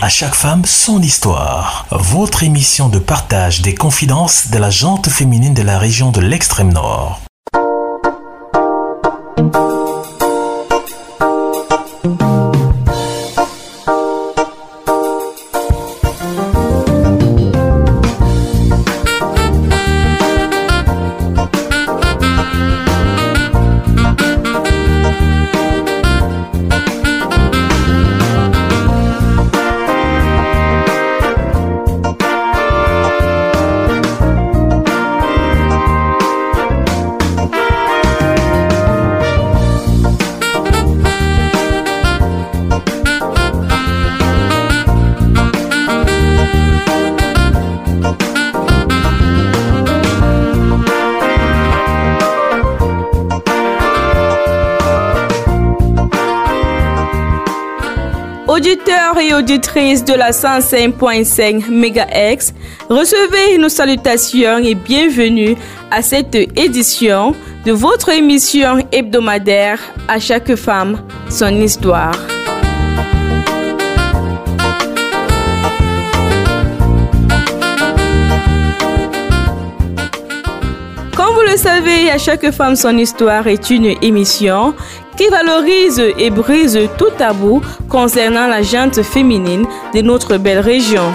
À 0.00 0.08
chaque 0.08 0.36
femme, 0.36 0.64
son 0.64 1.02
histoire. 1.02 1.84
Votre 1.90 2.44
émission 2.44 2.88
de 2.88 3.00
partage 3.00 3.62
des 3.62 3.74
confidences 3.74 4.48
de 4.48 4.58
la 4.58 4.70
jante 4.70 5.08
féminine 5.08 5.54
de 5.54 5.62
la 5.62 5.76
région 5.76 6.12
de 6.12 6.20
l'extrême 6.20 6.72
nord. 6.72 7.20
De 59.88 60.12
la 60.12 60.32
105.5 60.32 61.70
MHz, 61.70 62.52
recevez 62.90 63.56
nos 63.56 63.70
salutations 63.70 64.58
et 64.58 64.74
bienvenue 64.74 65.56
à 65.90 66.02
cette 66.02 66.34
édition 66.34 67.34
de 67.64 67.72
votre 67.72 68.10
émission 68.10 68.86
hebdomadaire 68.92 69.80
À 70.06 70.18
chaque 70.18 70.54
femme, 70.56 71.00
son 71.30 71.54
histoire. 71.62 72.12
Comme 81.16 81.34
vous 81.34 81.50
le 81.50 81.56
savez, 81.56 82.10
À 82.10 82.18
chaque 82.18 82.50
femme, 82.50 82.76
son 82.76 82.98
histoire 82.98 83.46
est 83.46 83.70
une 83.70 83.96
émission 84.02 84.74
qui 85.18 85.28
valorise 85.28 86.00
et 86.16 86.30
brise 86.30 86.78
tout 86.96 87.10
tabou 87.18 87.60
concernant 87.88 88.46
la 88.46 88.62
gente 88.62 89.02
féminine 89.02 89.66
de 89.92 90.00
notre 90.00 90.36
belle 90.36 90.60
région. 90.60 91.12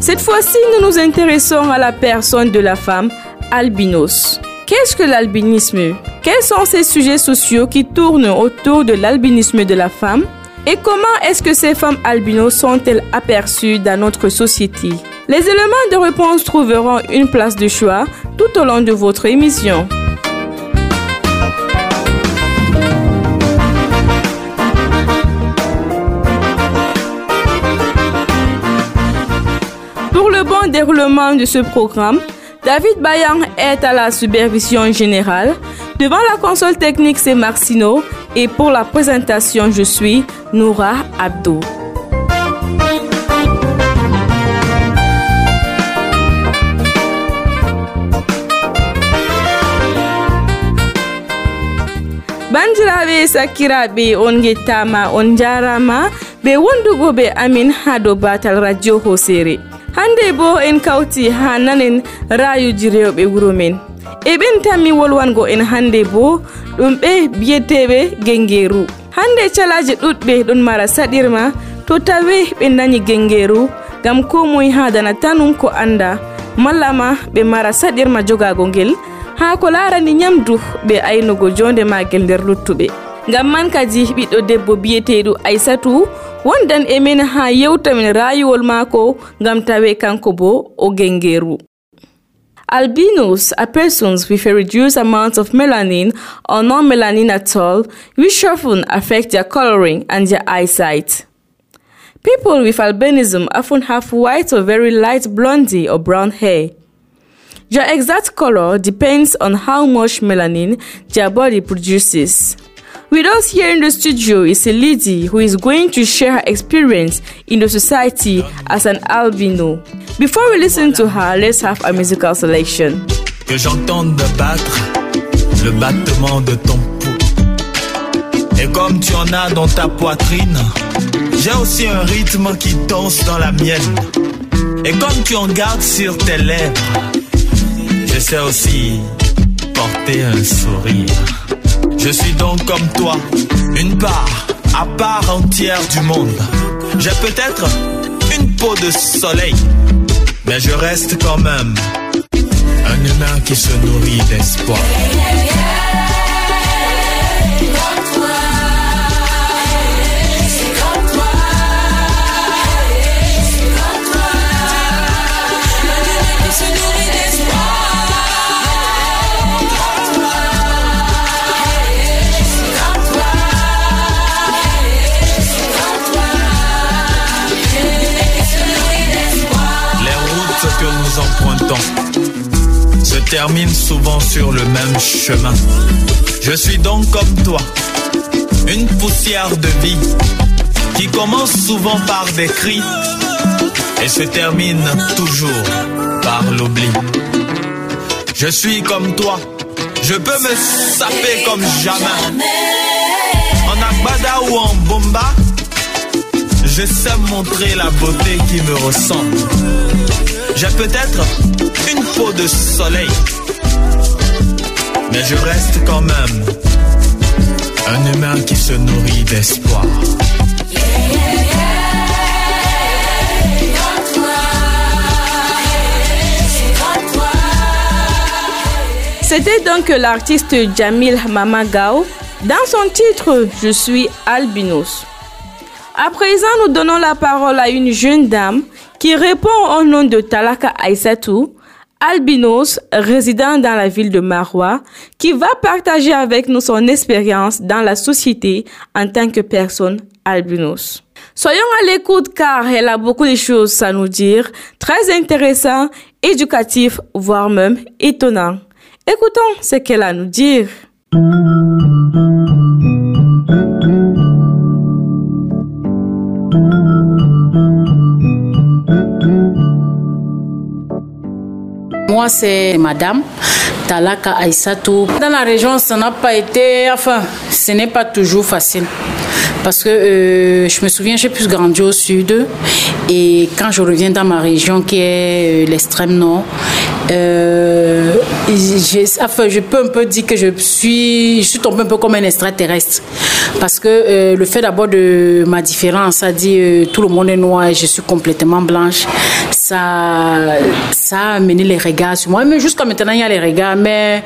Cette 0.00 0.20
fois-ci, 0.20 0.58
nous 0.72 0.88
nous 0.88 0.98
intéressons 0.98 1.70
à 1.70 1.78
la 1.78 1.92
personne 1.92 2.50
de 2.50 2.58
la 2.58 2.74
femme 2.74 3.08
albinos. 3.52 4.40
Qu'est-ce 4.66 4.96
que 4.96 5.04
l'albinisme? 5.04 5.94
Quels 6.22 6.42
sont 6.42 6.64
ces 6.64 6.82
sujets 6.82 7.18
sociaux 7.18 7.68
qui 7.68 7.84
tournent 7.84 8.26
autour 8.26 8.84
de 8.84 8.94
l'albinisme 8.94 9.64
de 9.64 9.74
la 9.74 9.88
femme? 9.88 10.26
Et 10.66 10.76
comment 10.82 11.18
est-ce 11.28 11.42
que 11.42 11.54
ces 11.54 11.74
femmes 11.74 11.98
albinos 12.04 12.54
sont-elles 12.54 13.02
aperçues 13.12 13.78
dans 13.78 13.98
notre 13.98 14.28
société? 14.28 14.90
Les 15.28 15.40
éléments 15.40 15.88
de 15.90 15.96
réponse 15.96 16.44
trouveront 16.44 17.00
une 17.10 17.28
place 17.28 17.56
de 17.56 17.68
choix 17.68 18.04
tout 18.36 18.60
au 18.60 18.64
long 18.64 18.80
de 18.80 18.92
votre 18.92 19.26
émission. 19.26 19.88
Pour 30.12 30.30
le 30.30 30.44
bon 30.44 30.70
déroulement 30.70 31.34
de 31.34 31.44
ce 31.44 31.58
programme, 31.58 32.20
David 32.64 33.00
Bayan 33.00 33.40
est 33.58 33.82
à 33.84 33.92
la 33.92 34.12
supervision 34.12 34.92
générale. 34.92 35.54
Devant 36.02 36.18
la 36.28 36.36
console 36.36 36.76
technique, 36.78 37.16
c'est 37.16 37.36
Marcino. 37.36 38.02
Et 38.34 38.48
pour 38.48 38.72
la 38.72 38.82
présentation, 38.84 39.70
je 39.70 39.84
suis 39.84 40.24
Noura 40.52 40.94
Abdou. 41.16 41.60
bandiraɓe 52.52 53.26
sakiraɓe 53.26 54.16
on 54.16 54.42
gettama 54.42 55.08
on 55.14 55.36
ɓe 56.44 56.56
wondugo 56.56 57.12
ɓe 57.12 57.32
amin 57.34 57.70
ha 57.72 57.98
dow 57.98 58.14
batal 58.14 58.60
radio 58.60 58.98
hosere 58.98 59.58
hande 59.96 60.32
bo 60.36 60.58
en 60.60 60.78
kawti 60.78 61.30
ha 61.30 61.58
nanen 61.58 62.02
rayuji 62.28 62.90
rewɓe 62.90 63.24
e 64.24 64.36
ɓen 64.40 64.62
tanmi 64.64 64.92
wolwango 64.92 65.46
en 65.46 65.60
hannde 65.70 66.04
bo 66.12 66.40
ɗum 66.78 66.94
ɓe 67.02 67.28
biyeteɓe 67.38 67.98
gengeru. 68.24 68.86
Hannde 69.16 69.44
calaje 69.54 69.94
ɗuɗɓe 70.02 70.44
ɗon 70.46 70.60
mara 70.62 70.86
saɗirma 70.86 71.52
to 71.86 71.98
tawe 71.98 72.36
ɓe 72.58 72.66
dañi 72.76 73.00
gengeru 73.06 73.68
ngam 74.00 74.22
ko 74.30 74.46
moye 74.46 74.70
hadana 74.70 75.14
tanum 75.14 75.54
ko 75.54 75.68
anda. 75.68 76.18
Malla 76.56 76.92
ma 76.92 77.16
ɓe 77.34 77.44
mara 77.44 77.72
saɗirma 77.72 78.22
jogago 78.28 78.66
ngel 78.66 78.94
ha 79.38 79.56
ko 79.56 79.70
larani 79.70 80.14
nyamdu 80.14 80.54
ɓe 80.86 80.96
aynugo 81.08 81.50
jonde 81.50 81.84
magel 81.84 82.22
nder 82.24 82.40
luttuɓe. 82.40 82.86
Ngam 83.28 83.46
man 83.52 83.70
kadi 83.70 84.04
ɓiɗɗo 84.16 84.38
debbo 84.48 84.76
biyeteɗo 84.76 85.32
aissatou 85.44 86.06
wondan 86.44 86.84
e 86.88 86.98
men 87.00 87.20
ha 87.20 87.50
yewtamin 87.50 88.12
rayuwol 88.12 88.62
maako 88.62 89.16
ngam 89.40 89.62
tawe 89.62 89.94
kanko 89.94 90.32
bo 90.32 90.50
o 90.76 90.90
gengeru. 90.90 91.58
Albinos 92.72 93.52
are 93.58 93.66
persons 93.66 94.30
with 94.30 94.46
a 94.46 94.54
reduced 94.54 94.96
amount 94.96 95.36
of 95.36 95.50
melanin 95.50 96.10
or 96.48 96.62
no 96.62 96.82
melanin 96.82 97.28
at 97.28 97.54
all, 97.54 97.84
which 98.14 98.42
often 98.44 98.82
affect 98.88 99.32
their 99.32 99.44
coloring 99.44 100.06
and 100.08 100.26
their 100.28 100.42
eyesight. 100.46 101.26
People 102.22 102.62
with 102.62 102.78
albinism 102.78 103.46
often 103.54 103.82
have 103.82 104.10
white 104.10 104.54
or 104.54 104.62
very 104.62 104.90
light 104.90 105.26
blondie 105.34 105.86
or 105.86 105.98
brown 105.98 106.30
hair. 106.30 106.70
Their 107.68 107.92
exact 107.92 108.36
color 108.36 108.78
depends 108.78 109.36
on 109.36 109.52
how 109.52 109.84
much 109.84 110.22
melanin 110.22 110.80
their 111.12 111.28
body 111.28 111.60
produces. 111.60 112.56
With 113.12 113.26
us 113.26 113.50
here 113.50 113.68
in 113.68 113.80
the 113.80 113.90
studio 113.90 114.42
is 114.42 114.66
a 114.66 114.72
lady 114.72 115.26
who 115.26 115.38
is 115.38 115.54
going 115.54 115.90
to 115.90 116.02
share 116.02 116.32
her 116.32 116.42
experience 116.46 117.20
in 117.46 117.58
the 117.58 117.68
society 117.68 118.42
as 118.70 118.86
an 118.86 119.00
albino. 119.10 119.82
Before 120.18 120.48
we 120.50 120.56
listen 120.56 120.94
to 120.94 121.06
her, 121.10 121.36
let's 121.36 121.60
have 121.60 121.84
a 121.84 121.92
musical 121.92 122.34
selection. 122.34 123.06
Que 123.46 123.58
j'entende 123.58 124.16
battre 124.38 124.80
le 125.62 125.72
battement 125.72 126.40
de 126.40 126.54
ton 126.54 126.78
pouls. 127.00 128.58
Et 128.58 128.72
comme 128.72 128.98
tu 128.98 129.14
en 129.14 129.30
as 129.30 129.50
dans 129.50 129.68
ta 129.68 129.88
poitrine, 129.88 130.56
j'ai 131.36 131.52
aussi 131.60 131.86
un 131.86 132.04
rythme 132.04 132.56
qui 132.56 132.74
danse 132.88 133.22
dans 133.26 133.36
la 133.36 133.52
mienne. 133.52 133.94
Et 134.86 134.92
comme 134.92 135.22
tu 135.26 135.36
en 135.36 135.48
gardes 135.48 135.82
sur 135.82 136.16
tes 136.16 136.38
lèvres, 136.38 137.12
je 138.06 138.18
sais 138.18 138.38
aussi 138.38 139.00
porter 139.74 140.22
un 140.22 140.42
sourire. 140.42 141.42
Je 141.98 142.10
suis 142.10 142.32
donc 142.32 142.64
comme 142.64 142.86
toi, 142.94 143.16
une 143.76 143.96
part 143.98 144.46
à 144.74 144.86
part 144.96 145.24
entière 145.34 145.80
du 145.90 146.00
monde. 146.00 146.36
J'ai 146.98 147.10
peut-être 147.20 147.66
une 148.36 148.54
peau 148.56 148.74
de 148.76 148.90
soleil, 148.90 149.54
mais 150.46 150.60
je 150.60 150.72
reste 150.72 151.22
quand 151.22 151.38
même 151.38 151.74
un 152.86 153.04
humain 153.04 153.40
qui 153.44 153.54
se 153.56 153.72
nourrit 153.84 154.22
d'espoir. 154.28 154.78
Termine 183.32 183.72
souvent 183.72 184.20
sur 184.20 184.52
le 184.52 184.62
même 184.62 185.00
chemin. 185.00 185.54
Je 186.42 186.52
suis 186.52 186.76
donc 186.76 187.10
comme 187.10 187.34
toi, 187.42 187.60
une 188.68 188.86
poussière 188.98 189.56
de 189.56 189.68
vie 189.80 189.96
qui 190.96 191.06
commence 191.06 191.52
souvent 191.52 191.98
par 192.06 192.26
des 192.36 192.46
cris 192.46 192.82
et 194.02 194.08
se 194.08 194.24
termine 194.24 194.84
toujours 195.16 195.62
par 196.20 196.42
l'oubli. 196.58 196.90
Je 198.34 198.48
suis 198.48 198.82
comme 198.82 199.14
toi. 199.16 199.40
Je 200.02 200.14
peux 200.14 200.38
me 200.38 200.54
saper 200.98 201.42
comme 201.46 201.64
jamais. 201.82 202.20
En 203.66 203.78
Agbada 203.90 204.50
ou 204.50 204.58
en 204.58 204.74
Bomba, 204.88 205.32
je 206.66 206.84
sais 206.84 207.16
montrer 207.30 207.74
la 207.76 207.88
beauté 207.92 208.36
qui 208.50 208.60
me 208.60 208.74
ressemble. 208.74 210.01
J'ai 210.56 210.66
peut-être 210.68 211.24
une 211.90 212.04
peau 212.16 212.32
de 212.32 212.46
soleil, 212.46 213.08
mais 215.12 215.22
je 215.24 215.34
reste 215.36 215.84
quand 215.86 216.00
même 216.00 216.44
un 217.88 218.12
humain 218.12 218.40
qui 218.46 218.56
se 218.56 218.74
nourrit 218.74 219.24
d'espoir. 219.24 219.84
C'était 229.22 229.60
donc 229.60 229.88
l'artiste 229.88 230.54
Jamil 230.76 231.18
Mamagao 231.28 232.06
dans 232.42 232.66
son 232.66 232.88
titre 232.92 233.48
Je 233.62 233.70
suis 233.70 234.08
albinos. 234.26 235.04
À 235.94 236.10
présent, 236.10 236.46
nous 236.62 236.72
donnons 236.72 236.98
la 236.98 237.14
parole 237.14 237.58
à 237.58 237.68
une 237.68 237.92
jeune 237.92 238.28
dame 238.28 238.62
qui 239.02 239.16
répond 239.16 239.48
au 239.80 239.82
nom 239.82 240.04
de 240.04 240.20
Talaka 240.20 240.68
Aïsatou, 240.80 241.56
albinos 241.98 242.78
résident 242.92 243.58
dans 243.58 243.74
la 243.74 243.88
ville 243.88 244.10
de 244.10 244.20
Marois, 244.20 244.80
qui 245.18 245.32
va 245.32 245.48
partager 245.60 246.12
avec 246.12 246.46
nous 246.46 246.60
son 246.60 246.86
expérience 246.86 247.60
dans 247.60 247.82
la 247.82 247.96
société 247.96 248.64
en 248.94 249.08
tant 249.08 249.28
que 249.28 249.40
personne 249.40 249.98
albinos. 250.24 251.02
Soyons 251.34 251.72
à 251.80 251.86
l'écoute 251.86 252.32
car 252.32 252.64
elle 252.68 252.88
a 252.88 252.96
beaucoup 252.96 253.26
de 253.26 253.34
choses 253.34 253.82
à 253.82 253.92
nous 253.92 254.06
dire, 254.06 254.48
très 254.78 255.12
intéressant, 255.12 255.88
éducatif, 256.22 257.00
voire 257.12 257.50
même 257.50 257.78
étonnant. 257.98 258.58
Écoutons 259.04 259.60
ce 259.60 259.76
qu'elle 259.76 260.04
a 260.04 260.08
à 260.08 260.12
nous 260.12 260.26
dire. 260.26 260.68
C'est 272.28 272.76
Madame 272.78 273.22
Talaka 273.88 274.32
Aïsatou. 274.32 275.06
Dans 275.20 275.28
la 275.28 275.42
région, 275.42 275.78
ça 275.78 275.96
n'a 275.96 276.10
pas 276.10 276.34
été, 276.34 276.90
enfin, 276.90 277.20
ce 277.50 277.72
n'est 277.72 277.86
pas 277.86 278.04
toujours 278.04 278.44
facile. 278.44 278.84
Parce 279.64 279.84
que 279.84 279.88
euh, 279.88 280.68
je 280.68 280.82
me 280.82 280.88
souviens, 280.88 281.16
j'ai 281.16 281.28
plus 281.28 281.48
grandi 281.48 281.80
au 281.82 281.92
sud. 281.92 282.46
Et 283.08 283.48
quand 283.58 283.70
je 283.70 283.82
reviens 283.82 284.10
dans 284.10 284.24
ma 284.24 284.40
région, 284.40 284.82
qui 284.82 284.98
est 284.98 285.64
euh, 285.64 285.70
l'extrême 285.70 286.12
nord, 286.12 286.44
euh, 287.12 288.14
je 288.48 289.60
peux 289.60 289.84
un 289.84 289.88
peu 289.88 290.04
dire 290.06 290.26
que 290.26 290.36
je 290.36 290.48
suis, 290.56 291.42
je 291.42 291.48
suis 291.48 291.60
un 291.64 291.84
peu 291.84 291.96
comme 291.96 292.14
un 292.14 292.22
extraterrestre. 292.22 293.02
Parce 293.60 293.78
que 293.78 294.34
le 294.34 294.44
fait 294.44 294.60
d'abord 294.60 294.88
de 294.88 295.44
ma 295.46 295.62
différence, 295.62 296.16
ça 296.16 296.32
dit 296.32 296.88
tout 296.92 297.02
le 297.02 297.08
monde 297.08 297.30
est 297.30 297.36
noir 297.36 297.66
et 297.66 297.74
je 297.74 297.86
suis 297.86 298.02
complètement 298.02 298.62
blanche, 298.62 299.06
ça, 299.50 300.56
ça 300.92 301.18
a 301.18 301.34
amené 301.34 301.64
les 301.64 301.78
regards 301.78 302.16
sur 302.16 302.30
moi. 302.30 302.44
Mais 302.44 302.58
jusqu'à 302.60 302.84
maintenant, 302.84 303.12
il 303.12 303.20
y 303.20 303.22
a 303.22 303.28
les 303.28 303.40
regards, 303.40 303.76
mais 303.76 304.22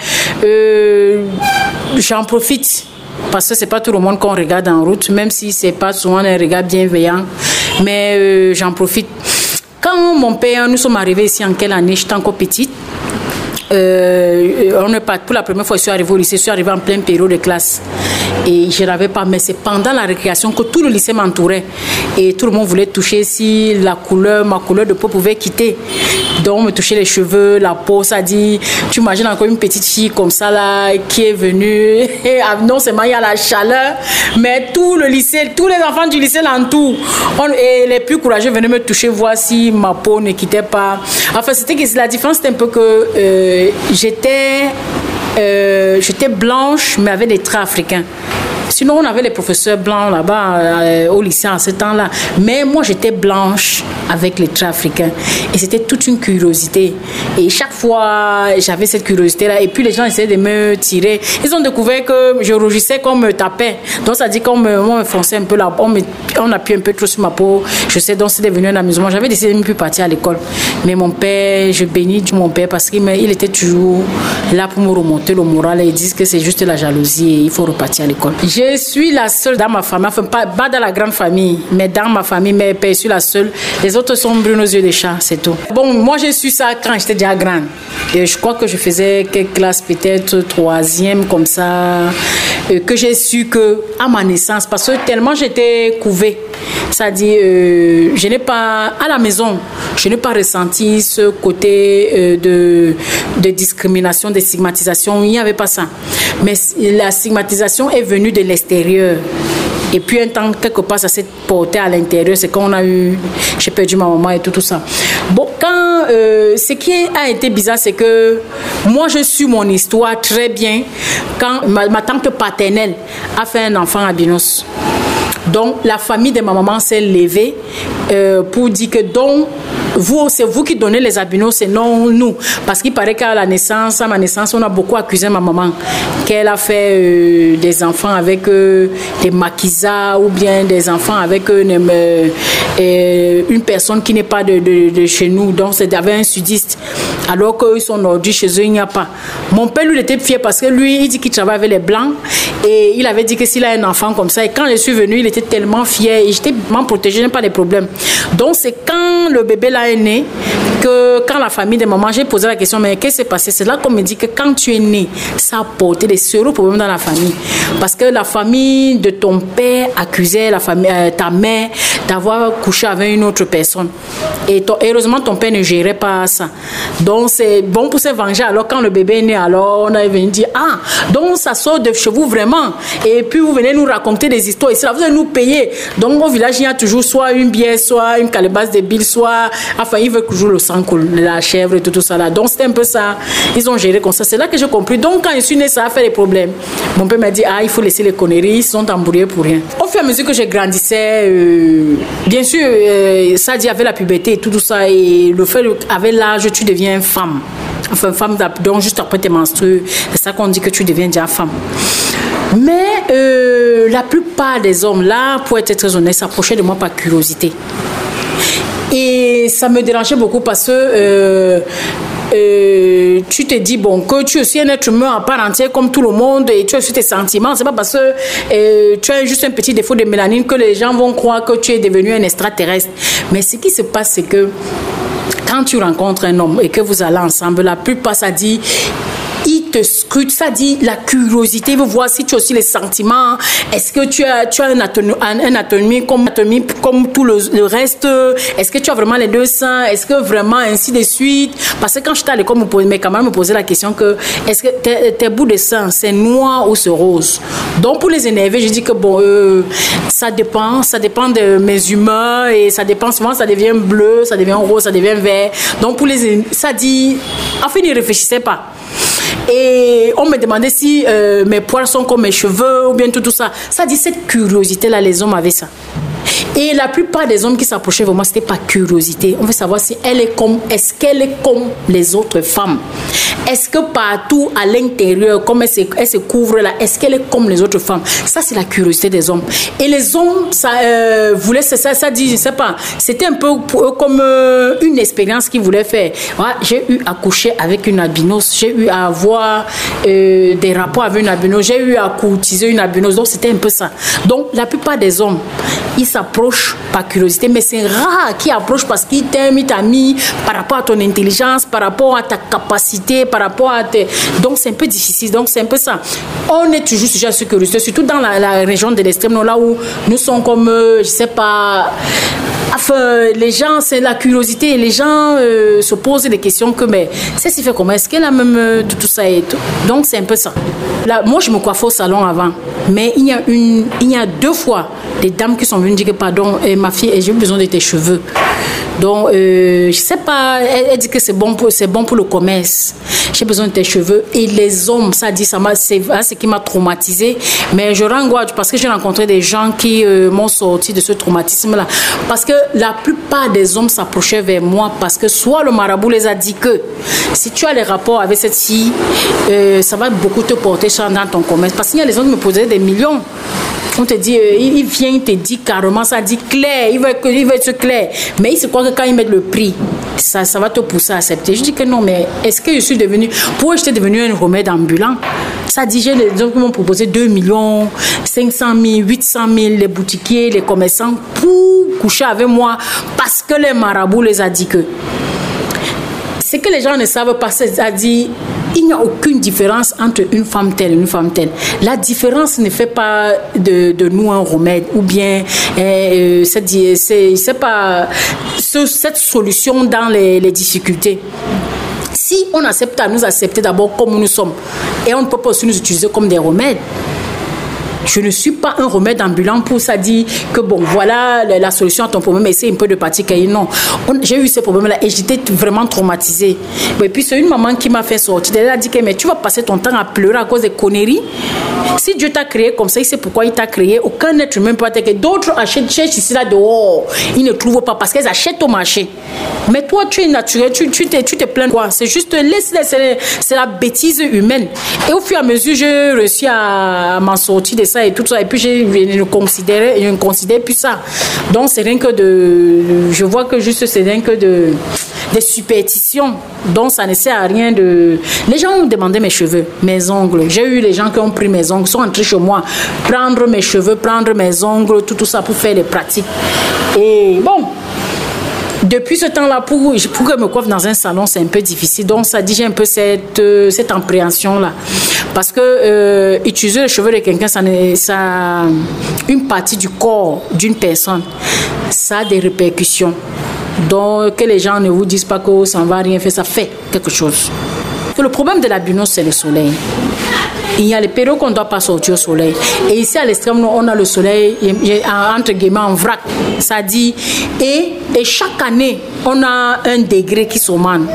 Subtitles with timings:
[1.99, 2.87] j'en profite
[3.31, 5.93] parce que c'est pas tout le monde qu'on regarde en route, même si c'est pas
[5.93, 7.25] souvent un regard bienveillant.
[7.85, 9.09] Mais euh, j'en profite.
[9.87, 12.73] Quand mon père, nous sommes arrivés ici en quelle année J'étais encore petite?
[13.73, 16.51] Euh, on est pas, pour la première fois, je suis arrivée au lycée, je suis
[16.51, 17.83] arrivée en plein période de classe.
[18.47, 21.65] Et je n'avais pas, mais c'est pendant la récréation que tout le lycée m'entourait.
[22.17, 25.77] Et tout le monde voulait toucher si la couleur, ma couleur de peau pouvait quitter.
[26.45, 28.61] Donc, on me touchait les cheveux, la peau, ça dit,
[28.91, 32.07] tu imagines encore une petite fille comme ça là, qui est venue.
[32.49, 33.97] Ah, non seulement il y a la chaleur,
[34.39, 36.95] mais tout le lycée, tous les enfants du lycée l'entourent.
[37.59, 41.01] Et les plus courageux venaient me toucher, voir si ma peau ne quittait pas.
[41.35, 43.56] Enfin, c'était la différence, c'était un peu que euh,
[43.93, 44.71] j'étais
[45.39, 48.05] euh, j'étais blanche, mais avec des traits africains.
[48.77, 52.11] Sinon, on avait les professeurs blancs là-bas euh, au lycée en ce temps-là.
[52.39, 55.09] Mais moi, j'étais blanche avec les traits africains.
[55.55, 56.93] Et c'était toute une curiosité.
[57.39, 59.63] Et chaque fois, j'avais cette curiosité-là.
[59.63, 61.23] Et puis, les gens essayaient de me tirer.
[61.43, 63.77] Ils ont découvert que je rougissais qu'on me tapait.
[64.05, 65.75] Donc, ça dit qu'on me, on me fonçait un peu là.
[65.79, 66.01] On, me,
[66.39, 67.63] on appuyait un peu trop sur ma peau.
[67.89, 69.09] Je sais, donc c'était devenu un amusement.
[69.09, 70.37] J'avais décidé de ne plus partir à l'école.
[70.85, 74.03] Mais mon père, je bénis mon père parce qu'il il était toujours
[74.53, 75.81] là pour me remonter le moral.
[75.81, 78.35] Et ils disent que c'est juste la jalousie et il faut repartir à l'école.
[78.69, 82.09] Je suis la seule dans ma famille, enfin pas, dans la grande famille, mais dans
[82.09, 83.53] ma famille, mais je suis la seule.
[83.83, 85.57] Les autres sont brunes aux yeux des chats, c'est tout.
[85.73, 87.65] Bon, moi j'ai su ça quand j'étais déjà grande.
[88.15, 92.13] Et je crois que je faisais quelques classes, peut-être troisième, comme ça,
[92.87, 96.37] que j'ai su que à ma naissance, parce que tellement j'étais couvée,
[97.13, 99.59] dit, euh, je n'ai pas, à la maison,
[99.97, 102.95] je n'ai pas ressenti ce côté euh, de,
[103.43, 105.87] de discrimination, de stigmatisation, il n'y avait pas ça.
[106.43, 108.56] Mais la stigmatisation est venue de l'extérieur.
[109.93, 112.37] Et puis un temps, quelque part, ça s'est porté à l'intérieur.
[112.37, 113.17] C'est quand on a eu,
[113.59, 114.83] j'ai perdu ma maman et tout, tout ça.
[115.31, 118.41] Bon, quand, euh, ce qui a été bizarre, c'est que
[118.87, 120.83] moi, je suis mon histoire très bien
[121.39, 122.95] quand ma, tante paternelle
[123.41, 124.65] a fait un enfant à Binos.
[125.53, 127.55] Donc, la famille de ma maman s'est levée
[128.11, 129.47] euh, pour dire que donc,
[129.97, 132.37] vous, c'est vous qui donnez les albinos, c'est non nous.
[132.67, 135.71] Parce qu'il paraît qu'à la naissance, à ma naissance, on a beaucoup accusé ma maman
[136.27, 138.89] qu'elle a fait euh, des enfants avec euh,
[139.23, 141.81] des maquisas ou bien des enfants avec une
[143.65, 145.53] personne qui n'est pas de, chez nous.
[145.53, 146.79] Donc, c'est un sudiste.
[147.29, 149.09] Alors qu'ils sont nordis chez eux, il n'y a pas.
[149.53, 151.79] Mon père, lui, il était fier parce que lui, il dit qu'il travaille avec les
[151.79, 152.13] blancs.
[152.67, 154.93] Et il avait dit que s'il a un enfant comme ça, et quand je suis
[154.93, 156.27] venue, il était tellement fier.
[156.27, 157.87] Et j'étais vraiment protégée, n'ai pas de problème.
[158.37, 160.25] Donc, c'est quand le bébé là est né
[160.81, 163.51] que quand la famille de maman, j'ai posé la question, mais qu'est-ce qui s'est passé?
[163.51, 166.53] C'est là qu'on me dit que quand tu es né, ça a porté des sérieux
[166.53, 167.35] problèmes dans la famille.
[167.81, 171.71] Parce que la famille de ton père accusait la famille, euh, ta mère
[172.07, 173.89] d'avoir couché avec une autre personne.
[174.49, 176.49] Et heureusement, ton père ne gérait pas ça.
[177.01, 178.45] Donc, c'est bon pour se venger.
[178.45, 180.79] Alors, quand le bébé est né, alors on a venu dire, ah,
[181.13, 182.75] donc ça sort de chez vous vraiment.
[183.05, 184.73] Et puis, vous venez nous raconter des histoires.
[184.73, 185.71] Et là, vous allez nous payer.
[185.99, 189.05] Donc, au village, il y a toujours soit une bière, soit une calebasse de billes,
[189.05, 190.85] soit, enfin, il veut toujours le le sang
[191.15, 192.31] la chèvre et tout, tout ça là.
[192.31, 193.17] Donc c'était un peu ça.
[193.57, 194.25] Ils ont géré comme ça.
[194.25, 194.99] C'est là que j'ai compris.
[194.99, 196.53] Donc quand je suis née, ça a fait des problèmes.
[196.97, 199.61] Mon père m'a dit, ah, il faut laisser les conneries, ils sont embrouillés pour rien.
[199.83, 201.95] Au fur et à mesure que je grandissais, euh,
[202.27, 205.65] bien sûr, euh, ça dit avec la puberté et tout, tout ça, et le fait
[205.89, 207.41] avec l'âge, tu deviens femme.
[207.93, 209.83] Enfin, femme, donc juste après tes menstrues,
[210.13, 211.51] c'est ça qu'on dit que tu deviens déjà femme.
[212.57, 216.95] Mais euh, la plupart des hommes, là, pour être très honnête, s'approchaient de moi par
[216.95, 217.53] curiosité.
[218.93, 221.61] Et ça me dérangeait beaucoup parce que euh,
[222.33, 225.73] euh, tu te dis bon que tu es aussi un être humain à part entière
[225.73, 227.55] comme tout le monde et tu as aussi tes sentiments.
[227.55, 230.95] C'est pas parce que tu as juste un petit défaut de mélanine que les gens
[230.95, 232.91] vont croire que tu es devenu un extraterrestre.
[233.33, 234.51] Mais ce qui se passe, c'est que
[235.49, 238.61] quand tu rencontres un homme et que vous allez ensemble, la plupart ça dit
[239.77, 243.37] te scrute, ça dit la curiosité, il veut voir si tu as aussi les sentiments.
[243.75, 246.29] Est-ce que tu as, un, anatomie, comme,
[247.13, 248.07] tout le, reste?
[248.57, 249.85] Est-ce que tu as vraiment les deux seins?
[249.85, 251.55] Est-ce que vraiment ainsi de suite?
[251.81, 254.17] Parce que quand j'étais à l'école, mes camarades me posaient la question que
[254.49, 254.69] est-ce que
[255.11, 257.41] tes, bouts de seins, c'est noir ou c'est rose?
[257.83, 259.63] Donc pour les énerver, je dis que bon, euh,
[260.09, 264.37] ça dépend, ça dépend de mes humeurs et ça dépend souvent, ça devient bleu, ça
[264.37, 265.51] devient rose, ça devient vert.
[265.83, 267.19] Donc pour les, ça dit,
[267.63, 268.73] enfin, ne réfléchissaient pas.
[269.53, 273.21] Et on me demandait si euh, mes poils sont comme mes cheveux ou bien tout,
[273.21, 273.53] tout ça.
[273.71, 275.69] Ça dit cette curiosité-là, les hommes avaient ça.
[276.57, 279.37] Et la plupart des hommes qui s'approchaient vraiment, c'était par curiosité.
[279.41, 282.79] On veut savoir si elle est comme, est-ce qu'elle est comme les autres femmes?
[283.49, 287.63] Est-ce que partout à l'intérieur, comme elle se, couvre là, est-ce qu'elle est comme les
[287.63, 288.01] autres femmes?
[288.25, 289.43] Ça, c'est la curiosité des hommes.
[289.79, 293.49] Et les hommes, ça euh, voulait, ça, ça dit, je sais pas, c'était un peu
[293.99, 296.11] comme euh, une expérience qu'ils voulaient faire.
[296.63, 299.67] j'ai eu à coucher avec une albinos, j'ai eu à avoir
[300.05, 303.15] euh, des rapports avec une albinos, j'ai eu à courtiser une albinos.
[303.15, 303.93] Donc, c'était un peu ça.
[304.25, 305.39] Donc, la plupart des hommes,
[305.97, 310.17] ils s'approchent par curiosité, mais c'est rare qu'ils approchent parce qu'ils t'aiment, ils t'a mis
[310.47, 314.07] par rapport à ton intelligence, par rapport à ta capacité, par rapport à tes...
[314.43, 316.01] Donc c'est un peu difficile, donc c'est un peu ça.
[316.49, 319.77] On est toujours sujet à ce curiosité, surtout dans la, région de l'extrême, là où
[320.09, 321.93] nous sommes comme, euh, je sais pas,
[322.75, 327.11] enfin, les gens, c'est la curiosité, les gens euh, se posent des questions que, mais,
[327.37, 327.93] c'est si fait comment?
[327.93, 329.59] Est-ce qu'elle a même euh, tout, ça et tout?
[329.87, 330.55] Donc c'est un peu ça.
[331.07, 332.53] Là, moi, je me coiffe au salon avant,
[332.91, 334.89] mais il y a, une, il y a deux fois
[335.23, 338.21] des dames qui sont venues dire que, pardon, ma fille, j'ai besoin de tes cheveux.
[339.01, 341.69] Donc, euh, je sais pas, elle, dit que c'est bon, pour,
[342.17, 342.95] le commerce.
[343.33, 344.25] J'ai besoin de tes cheveux.
[344.33, 347.37] Et les hommes, ça dit, ça c'est ce qui m'a traumatisé.
[347.75, 351.13] Mais je rends parce que j'ai rencontré des gens qui euh, m'ont sorti de ce
[351.13, 351.87] traumatisme-là.
[352.29, 356.27] Parce que la plupart des hommes s'approchaient vers moi parce que soit le marabout les
[356.27, 356.81] a dit que
[357.35, 358.93] si tu as les rapports avec cette fille,
[359.51, 361.75] euh, ça va beaucoup te porter dans ton commerce.
[361.75, 363.21] Parce qu'il y a les hommes qui me posaient des millions.
[363.99, 367.15] On te dit, euh, il vient, il te dit carrément, ça dit clair, il veut,
[367.33, 368.11] il veut être clair.
[368.43, 369.73] Mais il se croit que quand il met le prix,
[370.19, 371.55] ça, ça va te pousser à accepter.
[371.55, 374.69] Je dis que non, mais est-ce que je suis devenu, pour j'étais devenu un remède
[374.69, 375.17] ambulant
[375.67, 377.89] Ça dit, j'ai les gens qui m'ont proposé 2 millions,
[378.25, 382.77] 500 000, 800 000, les boutiquiers, les commerçants, pour coucher avec moi
[383.17, 384.85] parce que les marabouts les a dit que.
[386.45, 388.29] Ce que les gens ne savent pas, c'est-à-dire,
[388.75, 391.51] il n'y a aucune différence entre une femme telle et une femme telle.
[391.83, 395.45] La différence ne fait pas de, nous un remède ou bien
[395.79, 398.09] euh, c'est pas
[398.59, 401.19] cette solution dans les, les difficultés.
[402.13, 404.53] Si on accepte à nous accepter d'abord comme nous sommes
[405.07, 406.79] et on ne peut pas aussi nous utiliser comme des remèdes,
[408.07, 412.05] je ne suis pas un remède ambulant pour ça dire que bon, voilà la, solution
[412.05, 413.25] à ton problème, essaye un peu de partir.
[413.49, 413.69] Non,
[414.23, 416.57] j'ai eu ce problème-là et j'étais vraiment traumatisée.
[417.03, 418.55] Et puis c'est une maman qui m'a fait sortir.
[418.57, 420.71] Elle a dit que mais tu vas passer ton temps à pleurer à cause des
[420.71, 421.21] conneries.
[421.99, 423.99] Si Dieu t'a créé comme ça, il sait pourquoi il t'a créé.
[424.01, 427.07] Aucun être humain peut que d'autres achètent, cherchent ici là dehors.
[427.37, 429.09] Ils ne trouvent pas parce qu'elles achètent au marché.
[429.71, 432.73] Mais toi, tu es naturel, tu, tu, te, tu te plains quoi C'est juste, laisse,
[433.41, 434.69] c'est la bêtise humaine.
[435.09, 438.27] Et au fur et à mesure, j'ai réussi à m'en sortir de ça et tout
[438.27, 438.41] ça.
[438.41, 441.01] Et puis, je ne je ne considère plus ça.
[441.53, 443.13] Donc, c'est rien que de.
[443.13, 444.73] Je vois que juste, c'est rien que de.
[445.33, 446.35] Des superstitions.
[446.67, 448.19] Donc, ça ne sert à rien de.
[448.49, 450.45] Les gens ont demandé mes cheveux, mes ongles.
[450.49, 452.63] J'ai eu les gens qui ont pris mes ongles, sont entrés chez moi,
[453.09, 456.25] prendre mes cheveux, prendre mes ongles, tout, tout ça pour faire les pratiques.
[456.99, 457.65] Et bon,
[458.87, 462.07] depuis ce temps-là, pour, pour que me coiffe dans un salon, c'est un peu difficile.
[462.07, 464.73] Donc, ça dit, j'ai un peu cette, euh, cette appréhension-là.
[465.35, 467.61] Parce que euh, utiliser les cheveux de quelqu'un, ça,
[469.29, 471.23] une partie du corps d'une personne,
[471.91, 473.15] ça a des répercussions.
[473.89, 476.45] Donc, que les gens ne vous disent pas que ça ne va rien faire, ça
[476.45, 477.51] fait quelque chose.
[478.19, 479.73] Le problème de la c'est le soleil.
[480.79, 482.55] Il y a les périodes qu'on ne doit pas sortir au soleil.
[482.91, 484.57] Et ici, à l'extrême, on a le soleil,
[485.37, 486.21] entre guillemets, en vrac.
[486.59, 487.15] Ça dit,
[487.61, 491.09] et, et chaque année, on a un degré qui s'augmente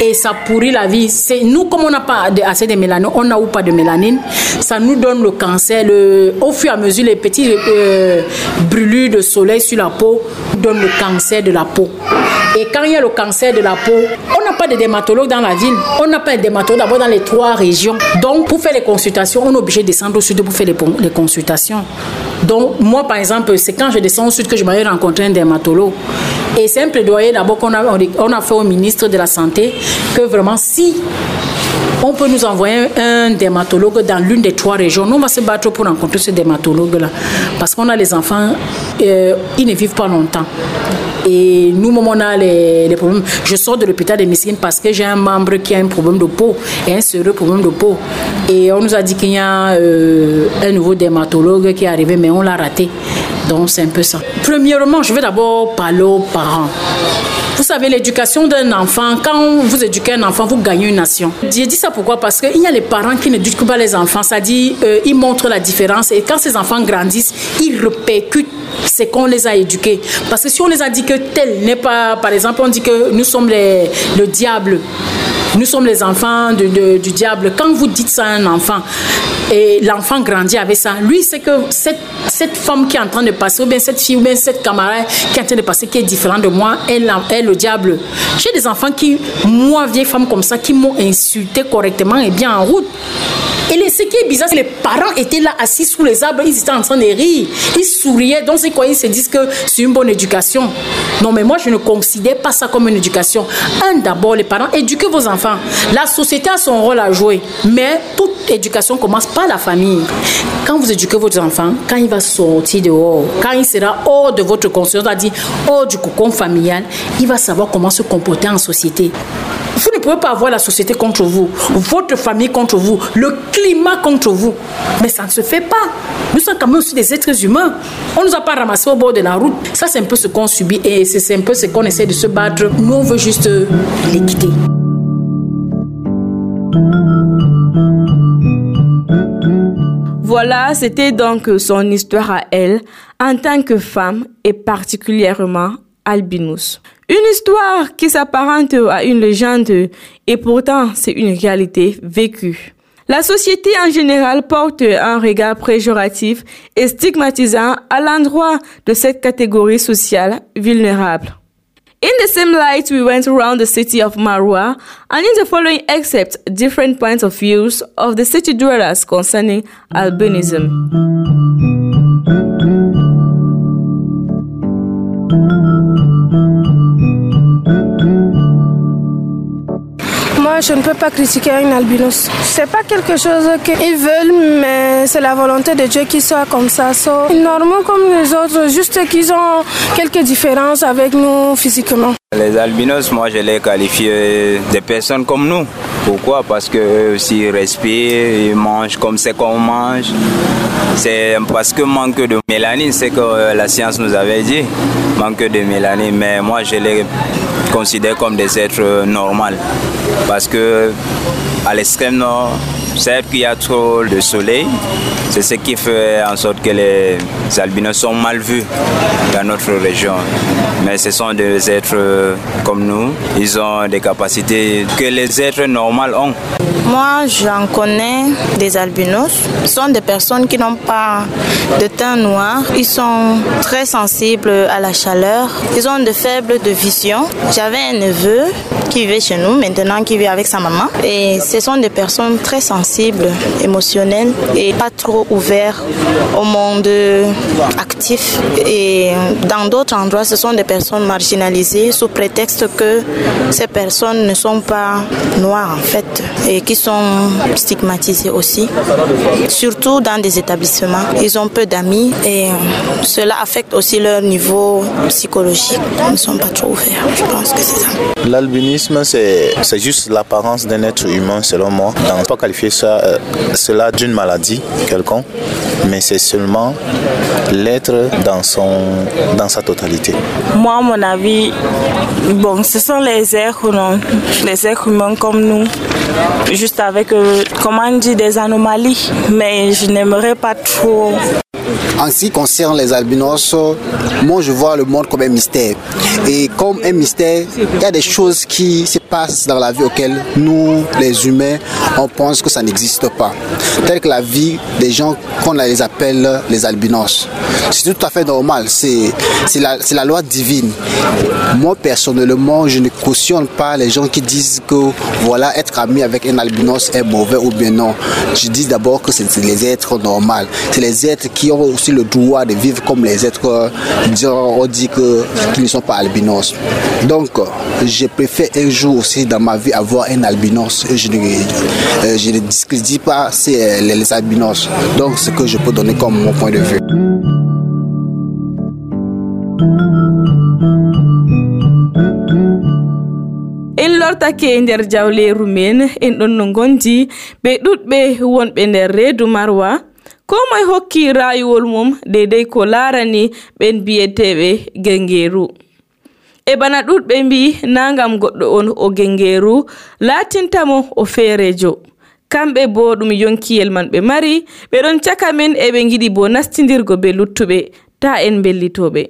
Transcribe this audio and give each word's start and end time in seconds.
et 0.00 0.14
ça 0.14 0.32
pourrit 0.46 0.70
la 0.70 0.86
vie. 0.86 1.08
C'est 1.08 1.42
nous, 1.42 1.64
comme 1.64 1.84
on 1.84 1.90
n'a 1.90 2.00
pas 2.00 2.30
assez 2.46 2.66
de 2.66 2.74
mélanine, 2.74 3.08
on 3.14 3.24
n'a 3.24 3.38
ou 3.38 3.46
pas 3.46 3.62
de 3.62 3.70
mélanine, 3.70 4.18
ça 4.60 4.78
nous 4.78 4.96
donne 4.96 5.22
le 5.22 5.32
cancer. 5.32 5.84
Au 6.40 6.52
fur 6.52 6.70
et 6.70 6.74
à 6.74 6.76
mesure, 6.76 7.04
les 7.04 7.16
petits 7.16 7.50
euh, 7.68 8.22
brûlures 8.70 9.10
de 9.10 9.20
soleil 9.20 9.60
sur 9.60 9.78
la 9.78 9.90
peau 9.90 10.22
donnent 10.58 10.80
le 10.80 10.88
cancer 10.98 11.42
de 11.42 11.50
la 11.50 11.64
peau. 11.64 11.88
Et 12.58 12.66
quand 12.72 12.82
il 12.82 12.92
y 12.92 12.96
a 12.96 13.00
le 13.00 13.10
cancer 13.10 13.54
de 13.54 13.60
la 13.60 13.76
peau, 13.76 13.92
on 13.92 14.44
n'a 14.44 14.56
pas 14.56 14.66
de 14.66 14.76
dermatologue 14.76 15.28
dans 15.28 15.40
la 15.40 15.54
ville. 15.54 15.74
On 16.02 16.06
n'a 16.06 16.20
pas 16.20 16.36
de 16.36 16.42
dermatologue 16.42 16.80
d'abord 16.80 16.98
dans 16.98 17.06
les 17.06 17.20
trois 17.20 17.54
régions. 17.54 17.96
Donc, 18.20 18.48
pour 18.48 18.60
faire 18.60 18.72
les 18.72 18.82
consultations, 18.82 19.42
on 19.46 19.52
est 19.52 19.56
obligé 19.56 19.82
de 19.82 19.86
descendre 19.86 20.16
au 20.16 20.20
sud 20.20 20.42
pour 20.42 20.52
faire 20.52 20.66
les, 20.66 21.10
consultations. 21.10 21.84
Donc, 22.42 22.80
moi, 22.80 23.06
par 23.06 23.18
exemple, 23.18 23.56
c'est 23.56 23.74
quand 23.74 23.90
je 23.90 23.98
descends 23.98 24.26
au 24.26 24.30
sud 24.30 24.48
que 24.48 24.56
je 24.56 24.64
m'avais 24.64 24.82
rencontré 24.82 25.26
un 25.26 25.30
dermatologue. 25.30 25.92
Et 26.58 26.68
c'est 26.68 26.82
un 26.82 26.88
plaidoyer 26.88 27.32
d'abord 27.32 27.58
qu'on 27.58 27.72
a, 27.72 27.82
on 28.18 28.32
a 28.32 28.40
fait 28.40 28.54
au 28.54 28.64
ministre 28.64 29.08
de 29.08 29.16
la 29.16 29.26
Santé 29.26 29.74
que 30.14 30.22
vraiment 30.22 30.56
si 30.56 30.96
on 32.02 32.12
peut 32.12 32.28
nous 32.28 32.44
envoyer 32.44 32.88
un 32.96 33.30
dermatologue 33.30 34.00
dans 34.06 34.18
l'une 34.18 34.40
des 34.40 34.52
trois 34.52 34.76
régions. 34.76 35.04
Nous, 35.04 35.16
on 35.16 35.20
va 35.20 35.28
se 35.28 35.40
battre 35.40 35.70
pour 35.70 35.84
rencontrer 35.84 36.18
ce 36.18 36.30
dermatologue-là. 36.30 37.10
Parce 37.58 37.74
qu'on 37.74 37.88
a 37.88 37.96
les 37.96 38.14
enfants, 38.14 38.54
euh, 39.02 39.34
ils 39.58 39.66
ne 39.66 39.74
vivent 39.74 39.94
pas 39.94 40.08
longtemps. 40.08 40.46
Et 41.28 41.70
nous, 41.74 41.94
on 41.94 42.20
a 42.20 42.36
les, 42.36 42.94
problèmes. 42.96 43.22
Je 43.44 43.54
sors 43.56 43.76
de 43.76 43.84
l'hôpital 43.84 44.18
de 44.18 44.24
Messine 44.24 44.56
parce 44.56 44.80
que 44.80 44.92
j'ai 44.92 45.04
un 45.04 45.16
membre 45.16 45.56
qui 45.56 45.74
a 45.74 45.78
un 45.78 45.86
problème 45.86 46.18
de 46.18 46.24
peau 46.24 46.56
et 46.88 46.94
un 46.94 47.00
sérieux 47.02 47.34
problème 47.34 47.60
de 47.62 47.68
peau. 47.68 47.98
Et 48.48 48.72
on 48.72 48.80
nous 48.80 48.94
a 48.94 49.02
dit 49.02 49.14
qu'il 49.14 49.30
y 49.30 49.38
a 49.38 49.72
euh, 49.72 50.46
un 50.64 50.72
nouveau 50.72 50.94
dermatologue 50.94 51.74
qui 51.74 51.84
est 51.84 51.88
arrivé, 51.88 52.16
mais 52.16 52.30
on 52.30 52.40
l'a 52.40 52.56
raté. 52.56 52.88
Donc, 53.50 53.68
c'est 53.68 53.82
un 53.82 53.88
peu 53.88 54.04
ça. 54.04 54.20
Premièrement, 54.44 55.02
je 55.02 55.12
vais 55.12 55.20
d'abord 55.20 55.74
parler 55.74 56.02
aux 56.02 56.20
parents. 56.20 56.68
Vous 57.56 57.64
savez, 57.64 57.88
l'éducation 57.88 58.46
d'un 58.46 58.70
enfant, 58.70 59.16
quand 59.24 59.56
vous 59.64 59.82
éduquez 59.82 60.12
un 60.12 60.22
enfant, 60.22 60.46
vous 60.46 60.58
gagnez 60.58 60.86
une 60.86 60.94
nation. 60.94 61.32
J'ai 61.50 61.66
dit 61.66 61.74
ça 61.74 61.90
pourquoi? 61.90 62.20
Parce 62.20 62.40
qu'il 62.40 62.62
y 62.62 62.66
a 62.68 62.70
les 62.70 62.80
parents 62.80 63.16
qui 63.16 63.28
n'éduquent 63.28 63.66
pas 63.66 63.76
les 63.76 63.92
enfants, 63.96 64.22
c'est-à-dire 64.22 64.76
euh, 64.84 65.00
ils 65.04 65.16
montrent 65.16 65.48
la 65.48 65.58
différence 65.58 66.12
et 66.12 66.22
quand 66.22 66.38
ces 66.38 66.56
enfants 66.56 66.80
grandissent, 66.82 67.34
ils 67.60 67.76
répercutent 67.76 68.46
ce 68.86 69.02
qu'on 69.02 69.26
les 69.26 69.48
a 69.48 69.56
éduqués. 69.56 70.00
Parce 70.30 70.44
que 70.44 70.48
si 70.48 70.62
on 70.62 70.68
les 70.68 70.80
a 70.80 70.88
dit 70.88 71.04
que 71.04 71.14
tel 71.14 71.58
n'est 71.64 71.74
pas, 71.74 72.16
par 72.22 72.32
exemple, 72.32 72.62
on 72.62 72.68
dit 72.68 72.82
que 72.82 73.10
nous 73.10 73.24
sommes 73.24 73.50
le 73.50 74.26
diable, 74.28 74.78
nous 75.58 75.66
sommes 75.66 75.86
les 75.86 76.02
enfants 76.02 76.52
du 76.52 76.98
diable. 77.12 77.52
Quand 77.56 77.72
vous 77.72 77.86
dites 77.86 78.08
ça 78.08 78.24
à 78.24 78.28
un 78.30 78.46
enfant, 78.46 78.80
et 79.50 79.80
l'enfant 79.82 80.20
grandit 80.20 80.56
avec 80.58 80.76
ça, 80.76 80.94
lui, 81.02 81.22
c'est 81.22 81.40
que 81.40 81.50
cette, 81.70 81.98
femme 82.56 82.86
qui 82.86 82.96
est 82.96 83.00
en 83.00 83.08
train 83.08 83.22
de 83.22 83.32
passer, 83.32 83.62
ou 83.62 83.66
bien 83.66 83.78
cette 83.78 84.00
fille, 84.00 84.16
ou 84.16 84.20
bien 84.20 84.36
cette 84.36 84.62
camarade 84.62 85.06
qui 85.32 85.38
est 85.38 85.42
en 85.42 85.46
train 85.46 85.56
de 85.56 85.62
passer, 85.62 85.86
qui 85.88 85.98
est 85.98 86.02
différente 86.02 86.42
de 86.42 86.48
moi, 86.48 86.78
elle, 86.88 87.12
elle 87.30 87.46
le 87.46 87.56
diable. 87.56 87.98
J'ai 88.38 88.52
des 88.52 88.66
enfants 88.66 88.92
qui, 88.92 89.18
moi, 89.44 89.86
vieille 89.86 90.04
femme 90.04 90.28
comme 90.28 90.42
ça, 90.42 90.58
qui 90.58 90.72
m'ont 90.72 90.94
insulté 90.98 91.64
correctement 91.68 92.16
et 92.16 92.30
bien 92.30 92.56
en 92.56 92.64
route. 92.64 92.86
Et 93.72 93.88
ce 93.88 94.02
qui 94.02 94.16
est 94.16 94.28
bizarre, 94.28 94.48
c'est 94.48 94.56
que 94.56 94.60
les 94.62 94.68
parents 94.82 95.14
étaient 95.16 95.40
là 95.40 95.54
assis 95.58 95.84
sous 95.84 96.02
les 96.04 96.24
arbres, 96.24 96.42
ils 96.44 96.58
étaient 96.58 96.72
en 96.72 96.82
train 96.82 96.96
de 96.96 97.04
rire, 97.04 97.46
ils 97.78 97.84
souriaient. 97.84 98.42
Donc 98.42 98.58
c'est 98.58 98.70
quoi? 98.70 98.86
Ils 98.86 98.96
se 98.96 99.06
disent 99.06 99.28
que 99.28 99.38
c'est 99.66 99.82
une 99.82 99.92
bonne 99.92 100.08
éducation. 100.08 100.68
Non, 101.22 101.30
mais 101.30 101.44
moi 101.44 101.56
je 101.58 101.70
ne 101.70 101.76
considère 101.76 102.38
pas 102.38 102.50
ça 102.50 102.66
comme 102.66 102.88
une 102.88 102.96
éducation. 102.96 103.46
Un, 103.84 103.98
d'abord, 103.98 104.34
les 104.34 104.42
parents, 104.42 104.70
éduquez 104.72 105.06
vos 105.06 105.26
enfants. 105.28 105.56
La 105.94 106.06
société 106.06 106.50
a 106.50 106.56
son 106.56 106.82
rôle 106.82 106.98
à 106.98 107.12
jouer, 107.12 107.40
mais 107.64 108.00
toute 108.16 108.50
éducation 108.50 108.96
commence 108.96 109.26
par 109.26 109.46
la 109.46 109.58
famille. 109.58 110.02
Quand 110.66 110.78
vous 110.78 110.90
éduquez 110.90 111.16
votre 111.16 111.40
enfant, 111.40 111.72
quand 111.88 111.96
il 111.96 112.08
va 112.08 112.18
sortir 112.18 112.82
dehors, 112.82 113.24
quand 113.40 113.52
il 113.52 113.64
sera 113.64 113.98
hors 114.06 114.32
de 114.32 114.42
votre 114.42 114.68
conscience, 114.68 115.04
c'est-à-dire 115.04 115.32
hors 115.68 115.86
du 115.86 115.96
cocon 115.98 116.32
familial, 116.32 116.82
il 117.20 117.26
va 117.28 117.36
savoir 117.36 117.68
comment 117.70 117.90
se 117.90 118.02
comporter 118.02 118.48
en 118.48 118.58
société. 118.58 119.12
Ne 120.00 120.04
pouvez 120.04 120.16
pas 120.16 120.30
avoir 120.30 120.50
la 120.50 120.58
société 120.58 120.94
contre 120.94 121.24
vous, 121.24 121.50
votre 121.74 122.16
famille 122.16 122.48
contre 122.48 122.78
vous, 122.78 122.98
le 123.14 123.36
climat 123.52 123.98
contre 123.98 124.30
vous. 124.30 124.54
Mais 125.02 125.10
ça 125.10 125.24
ne 125.24 125.28
se 125.28 125.42
fait 125.42 125.60
pas. 125.60 125.76
Nous 126.32 126.40
sommes 126.40 126.56
quand 126.58 126.66
même 126.68 126.76
aussi 126.76 126.94
des 126.94 127.12
êtres 127.12 127.44
humains. 127.44 127.74
On 128.16 128.22
ne 128.22 128.28
nous 128.28 128.34
a 128.34 128.40
pas 128.40 128.54
ramassés 128.54 128.88
au 128.88 128.96
bord 128.96 129.12
de 129.12 129.20
la 129.20 129.34
route. 129.34 129.52
Ça, 129.74 129.88
c'est 129.88 129.98
un 129.98 130.04
peu 130.04 130.16
ce 130.16 130.28
qu'on 130.28 130.46
subit 130.46 130.80
et 130.84 131.04
c'est 131.04 131.34
un 131.34 131.42
peu 131.42 131.52
ce 131.52 131.66
qu'on 131.66 131.82
essaie 131.82 132.06
de 132.06 132.14
se 132.14 132.28
battre. 132.28 132.70
Nous, 132.78 132.94
on 132.94 133.02
veut 133.02 133.18
juste 133.18 133.46
l'équité. 134.10 134.48
Voilà, 140.22 140.74
c'était 140.74 141.12
donc 141.12 141.50
son 141.58 141.90
histoire 141.90 142.30
à 142.30 142.44
elle 142.52 142.80
en 143.22 143.36
tant 143.36 143.60
que 143.60 143.76
femme 143.76 144.24
et 144.44 144.54
particulièrement 144.54 145.74
albinos. 146.06 146.80
Une 147.10 147.32
histoire 147.32 147.96
qui 147.96 148.08
s'apparente 148.08 148.72
à 148.88 149.02
une 149.02 149.18
légende 149.18 149.90
et 150.28 150.36
pourtant 150.36 150.90
c'est 150.94 151.10
une 151.10 151.36
réalité 151.36 151.96
vécue. 152.04 152.72
La 153.08 153.22
société 153.24 153.70
en 153.84 153.90
général 153.90 154.46
porte 154.46 154.82
un 154.82 155.18
regard 155.18 155.56
préjoratif 155.56 156.44
et 156.76 156.86
stigmatisant 156.86 157.74
à 157.90 158.00
l'endroit 158.00 158.60
de 158.86 158.94
cette 158.94 159.20
catégorie 159.20 159.80
sociale 159.80 160.42
vulnérable. 160.56 161.34
In 162.00 162.24
the 162.24 162.28
same 162.28 162.52
light, 162.52 162.88
we 162.92 163.02
went 163.02 163.26
around 163.26 163.58
the 163.58 163.66
city 163.66 164.00
of 164.00 164.16
Marwa 164.16 164.76
and 165.10 165.18
in 165.18 165.42
the 165.42 165.46
following 165.46 165.82
excerpt 165.88 166.38
different 166.48 167.00
points 167.00 167.24
of 167.24 167.36
views 167.36 167.82
of 167.98 168.14
the 168.14 168.24
city 168.24 168.54
dwellers 168.54 169.04
concerning 169.04 169.64
albinism. 169.92 170.70
Je 180.60 180.72
ne 180.74 180.82
peux 180.82 180.94
pas 180.94 181.10
critiquer 181.10 181.52
un 181.52 181.72
albinos. 181.72 182.28
C'est 182.42 182.66
pas 182.66 182.82
quelque 182.86 183.16
chose 183.16 183.48
qu'ils 183.64 183.96
veulent, 183.96 184.60
mais 184.60 185.06
c'est 185.06 185.20
la 185.20 185.34
volonté 185.34 185.74
de 185.74 185.86
Dieu 185.86 186.04
qui 186.04 186.20
soit 186.20 186.46
comme 186.48 186.68
ça. 186.68 186.92
So, 186.94 187.28
normaux 187.32 187.82
comme 187.84 188.04
les 188.20 188.32
autres, 188.32 188.68
juste 188.70 188.98
qu'ils 189.08 189.32
ont 189.32 189.64
quelques 189.96 190.22
différences 190.22 190.82
avec 190.82 191.12
nous 191.14 191.56
physiquement. 191.56 192.19
Les 192.38 192.56
albinos, 192.56 193.10
moi 193.10 193.28
je 193.28 193.38
les 193.38 193.58
qualifie 193.58 194.08
des 194.70 194.80
personnes 194.80 195.24
comme 195.24 195.48
nous. 195.48 195.66
Pourquoi? 196.04 196.44
Parce 196.44 196.68
que 196.68 197.18
s'ils 197.18 197.50
respirent, 197.50 198.50
ils 198.50 198.54
mangent 198.54 198.98
comme 198.98 199.18
c'est 199.18 199.36
qu'on 199.36 199.58
mange. 199.58 200.12
C'est 200.94 201.36
parce 201.52 201.72
que 201.72 201.82
manque 201.82 202.20
de 202.20 202.38
mélanine, 202.48 202.92
c'est 202.92 203.10
que 203.10 203.52
la 203.52 203.66
science 203.66 203.98
nous 203.98 204.14
avait 204.14 204.44
dit, 204.44 204.62
manque 205.18 205.42
de 205.42 205.60
mélanine. 205.62 206.14
Mais 206.16 206.40
moi 206.40 206.62
je 206.62 206.76
les 206.76 207.04
considère 207.72 208.14
comme 208.14 208.36
des 208.36 208.56
êtres 208.60 209.04
normaux. 209.06 209.56
Parce 210.28 210.46
que 210.46 210.92
à 211.66 211.74
l'extrême 211.74 212.14
nord, 212.14 212.52
certes 212.96 213.26
qu'il 213.30 213.40
y 213.40 213.44
a 213.44 213.56
trop 213.56 214.04
de 214.04 214.20
soleil, 214.20 214.66
c'est 215.30 215.42
ce 215.42 215.54
qui 215.54 215.76
fait 215.76 216.22
en 216.24 216.36
sorte 216.36 216.60
que 216.62 216.70
les 216.70 217.18
albinos 217.58 217.96
sont 217.96 218.14
mal 218.14 218.38
vus 218.38 218.64
dans 219.32 219.44
notre 219.44 219.72
région. 219.72 220.14
Mais 220.84 220.98
ce 220.98 221.10
sont 221.10 221.32
des 221.34 221.70
êtres 221.70 222.34
comme 222.64 222.84
nous, 222.84 223.12
ils 223.38 223.58
ont 223.58 223.86
des 223.88 224.00
capacités 224.00 224.86
que 224.96 225.04
les 225.04 225.40
êtres 225.40 225.64
normaux 225.66 226.14
ont. 226.14 226.34
Moi, 226.86 227.26
j'en 227.26 227.68
connais 227.68 228.24
des 228.58 228.76
albinos. 228.76 229.30
Ce 229.64 229.68
sont 229.68 229.88
des 229.90 230.00
personnes 230.00 230.48
qui 230.48 230.58
n'ont 230.58 230.74
pas 230.74 231.22
de 231.80 231.86
teint 231.86 232.16
noir. 232.16 232.62
Ils 232.76 232.84
sont 232.84 233.38
très 233.62 233.86
sensibles 233.86 234.50
à 234.68 234.80
la 234.80 234.92
chaleur. 234.92 235.48
Ils 235.76 235.88
ont 235.88 236.00
de 236.00 236.10
faibles 236.10 236.58
de 236.64 236.70
vision. 236.70 237.26
J'avais 237.54 237.78
un 237.92 237.98
neveu 238.00 238.42
qui 238.90 239.00
vivait 239.06 239.20
chez 239.20 239.36
nous, 239.36 239.54
maintenant 239.58 240.02
qui 240.04 240.18
vit 240.18 240.26
avec 240.26 240.46
sa 240.46 240.58
maman. 240.58 240.84
Et 241.04 241.38
ce 241.40 241.60
sont 241.60 241.76
des 241.76 241.88
personnes 241.90 242.38
très 242.38 242.60
sensibles, 242.60 243.28
émotionnelles 243.62 244.32
et 244.56 244.72
pas 244.74 244.90
trop 244.94 245.26
ouvertes 245.30 245.82
au 246.38 246.42
monde 246.44 246.88
actif. 247.78 248.38
Et 248.66 249.12
dans 249.48 249.66
d'autres 249.68 249.94
endroits, 249.94 250.24
ce 250.24 250.36
sont 250.36 250.52
des 250.52 250.64
personnes 250.64 251.06
marginalisées 251.06 251.92
sous 251.92 252.08
prétexte 252.08 252.66
que 252.76 253.02
ces 253.50 253.66
personnes 253.68 254.26
ne 254.26 254.34
sont 254.34 254.60
pas 254.60 254.96
noires 255.38 255.76
en 255.78 255.82
fait 255.82 256.22
et 256.48 256.60
qui 256.60 256.74
sont 256.74 257.30
stigmatisées 257.54 258.30
aussi, 258.30 258.68
surtout 259.48 260.00
dans 260.00 260.20
des 260.20 260.38
établissements. 260.38 261.06
Ils 261.22 261.38
ont 261.38 261.48
peu 261.48 261.64
d'amis 261.66 262.12
et 262.26 262.48
cela 263.02 263.36
affecte 263.42 263.72
aussi 263.74 264.00
leur 264.00 264.22
niveau 264.22 264.82
psychologique. 265.08 265.78
Ils 266.06 266.12
ne 266.12 266.16
sont 266.16 266.36
pas 266.36 266.48
trop 266.48 266.68
ouverts. 266.72 267.04
Je 267.14 267.22
pense 267.24 267.52
que 267.52 267.60
c'est 267.60 267.80
ça. 267.80 267.88
C'est 268.80 269.78
juste 269.78 270.08
l'apparence 270.08 270.66
d'un 270.66 270.82
être 270.82 271.06
humain, 271.06 271.42
selon 271.42 271.70
moi. 271.70 271.92
On 272.10 272.14
ne 272.16 272.20
peut 272.20 272.26
pas 272.28 272.36
qualifier 272.38 272.70
euh, 272.82 273.18
cela 273.54 273.92
d'une 273.92 274.12
maladie 274.12 274.62
quelconque, 274.88 275.26
mais 275.88 276.00
c'est 276.00 276.18
seulement 276.18 276.74
l'être 277.52 278.08
dans, 278.24 278.40
dans 279.36 279.48
sa 279.48 279.60
totalité. 279.62 280.14
Moi, 280.56 280.78
à 280.78 280.80
mon 280.80 281.02
avis, 281.02 281.52
bon, 282.34 282.62
ce 282.62 282.78
sont 282.78 283.00
les 283.00 283.36
êtres, 283.36 283.70
humains 284.88 285.14
comme 285.14 285.40
nous, 285.42 285.64
juste 286.50 286.80
avec, 286.80 287.12
euh, 287.12 287.42
on 287.66 287.98
dit, 287.98 288.16
des 288.16 288.38
anomalies. 288.38 289.10
Mais 289.30 289.72
je 289.72 289.90
n'aimerais 289.90 290.34
pas 290.34 290.54
trop 290.54 291.12
en 292.00 292.10
ce 292.10 292.20
qui 292.20 292.30
concerne 292.30 292.78
les 292.78 292.92
albinos, 292.92 293.54
moi 294.24 294.40
je 294.40 294.52
vois 294.52 294.76
le 294.76 294.84
monde 294.84 295.06
comme 295.06 295.20
un 295.20 295.28
mystère. 295.28 295.76
Et 296.26 296.48
comme 296.56 296.80
un 296.82 296.92
mystère, 296.92 297.46
il 297.56 297.80
y 297.80 297.84
a 297.84 297.90
des 297.90 298.00
choses 298.00 298.46
qui 298.46 298.86
se 298.86 298.99
passent 299.10 299.46
dans 299.46 299.58
la 299.58 299.72
vie 299.72 299.82
auxquelles 299.82 300.24
nous, 300.36 300.84
les 301.00 301.26
humains, 301.26 301.58
on 301.98 302.08
pense 302.08 302.40
que 302.40 302.48
ça 302.48 302.62
n'existe 302.62 303.08
pas. 303.10 303.32
Telle 303.86 304.00
que 304.00 304.08
la 304.08 304.20
vie 304.20 304.58
des 304.78 304.90
gens 304.92 305.16
qu'on 305.44 305.52
les 305.52 305.82
appelle 305.82 306.40
les 306.48 306.64
albinos. 306.64 307.28
C'est 307.72 307.94
tout 307.94 308.06
à 308.06 308.10
fait 308.10 308.24
normal, 308.24 308.66
c'est 308.68 309.12
la, 309.56 309.76
la 309.90 310.04
loi 310.04 310.22
divine. 310.22 310.70
Moi 311.56 311.74
personnellement, 311.74 312.68
je 312.68 312.78
ne 312.78 312.88
cautionne 312.88 313.46
pas 313.46 313.76
les 313.76 313.90
gens 313.90 314.06
qui 314.06 314.20
disent 314.20 314.60
que 314.66 314.90
voilà, 315.22 315.56
être 315.58 315.78
ami 315.78 316.02
avec 316.02 316.26
un 316.26 316.38
albinos 316.38 316.90
est 316.94 317.02
mauvais 317.02 317.36
ou 317.36 317.50
bien 317.50 317.70
non. 317.70 317.94
Je 318.34 318.48
dis 318.48 318.66
d'abord 318.66 319.02
que 319.02 319.12
c'est 319.12 319.36
les 319.38 319.66
êtres 319.66 319.98
normaux. 319.98 320.46
C'est 320.70 320.80
les 320.80 321.06
êtres 321.06 321.28
qui 321.34 321.50
ont 321.50 321.60
aussi 321.62 321.90
le 321.92 322.04
droit 322.04 322.44
de 322.44 322.54
vivre 322.54 322.82
comme 322.84 323.04
les 323.04 323.26
êtres, 323.26 323.70
on 324.24 324.66
dit 324.66 324.88
qu'ils 324.88 325.62
ne 325.62 325.68
sont 325.68 325.80
pas 325.80 325.96
albinos. 325.96 326.54
Donc, 327.04 327.30
je 327.84 328.06
préfère 328.06 328.48
un 328.56 328.70
jour 328.70 328.99
aussi 329.00 329.24
dans 329.24 329.40
ma 329.40 329.56
vie 329.56 329.72
avoir 329.72 330.06
un 330.10 330.22
albinos. 330.24 330.86
Je 330.94 331.08
ne, 331.08 331.16
euh, 331.16 332.18
je 332.18 332.30
ne 332.30 332.38
discrédite 332.40 333.02
pas 333.02 333.30
les, 333.46 333.94
les 333.96 334.12
albinos. 334.12 334.68
Donc, 334.98 335.18
ce 335.18 335.30
que 335.30 335.46
je 335.46 335.56
peux 335.58 335.72
donner 335.72 335.94
comme 335.94 336.22
mon 336.22 336.32
point 336.34 336.50
de 336.50 336.58
vue. 336.58 336.78
en 343.84 343.92
lortake 344.00 344.48
e 344.56 344.60
nder 344.60 344.82
jawleru 344.92 345.46
men 345.56 345.78
en 346.06 346.12
ɗon 346.18 346.32
no 346.38 346.44
gondi 346.56 346.96
ɓe 347.42 347.50
ɗuɗɓe 347.64 347.98
wonɓe 348.34 348.62
nder 348.70 348.90
reedu 348.98 349.24
marwa 349.34 349.70
ko 350.28 350.36
moye 350.50 350.64
hokki 350.70 351.02
rayuwol 351.18 351.64
mum 351.72 351.88
deydey 352.12 352.44
ko 352.52 352.60
larani 352.72 353.22
ɓen 353.58 353.76
biyeteɓe 353.86 354.48
gengeru 354.84 355.44
e 356.52 356.56
bana 356.56 356.82
ɗuɗɓe 356.82 357.22
mbi 357.24 357.40
nagam 357.74 358.18
goɗɗo 358.18 358.46
on 358.58 358.68
o 358.76 358.86
gengeru 358.96 359.64
latintamo 360.00 360.78
o 360.96 361.04
feerejo 361.04 361.72
kamɓe 362.32 362.66
bo 362.74 362.94
ɗum 362.98 363.12
yonkiyel 363.12 363.70
man 363.70 363.86
ɓe 363.92 364.00
mari 364.00 364.44
ɓeɗon 364.72 364.98
caka 365.04 365.32
men 365.32 365.54
eɓe 365.54 365.78
giɗi 365.90 366.08
bo 366.10 366.28
nastidirgo 366.28 366.96
be 366.96 367.12
luttuɓe 367.12 367.58
ta 368.00 368.22
en 368.26 368.42
bellitoɓe 368.42 369.02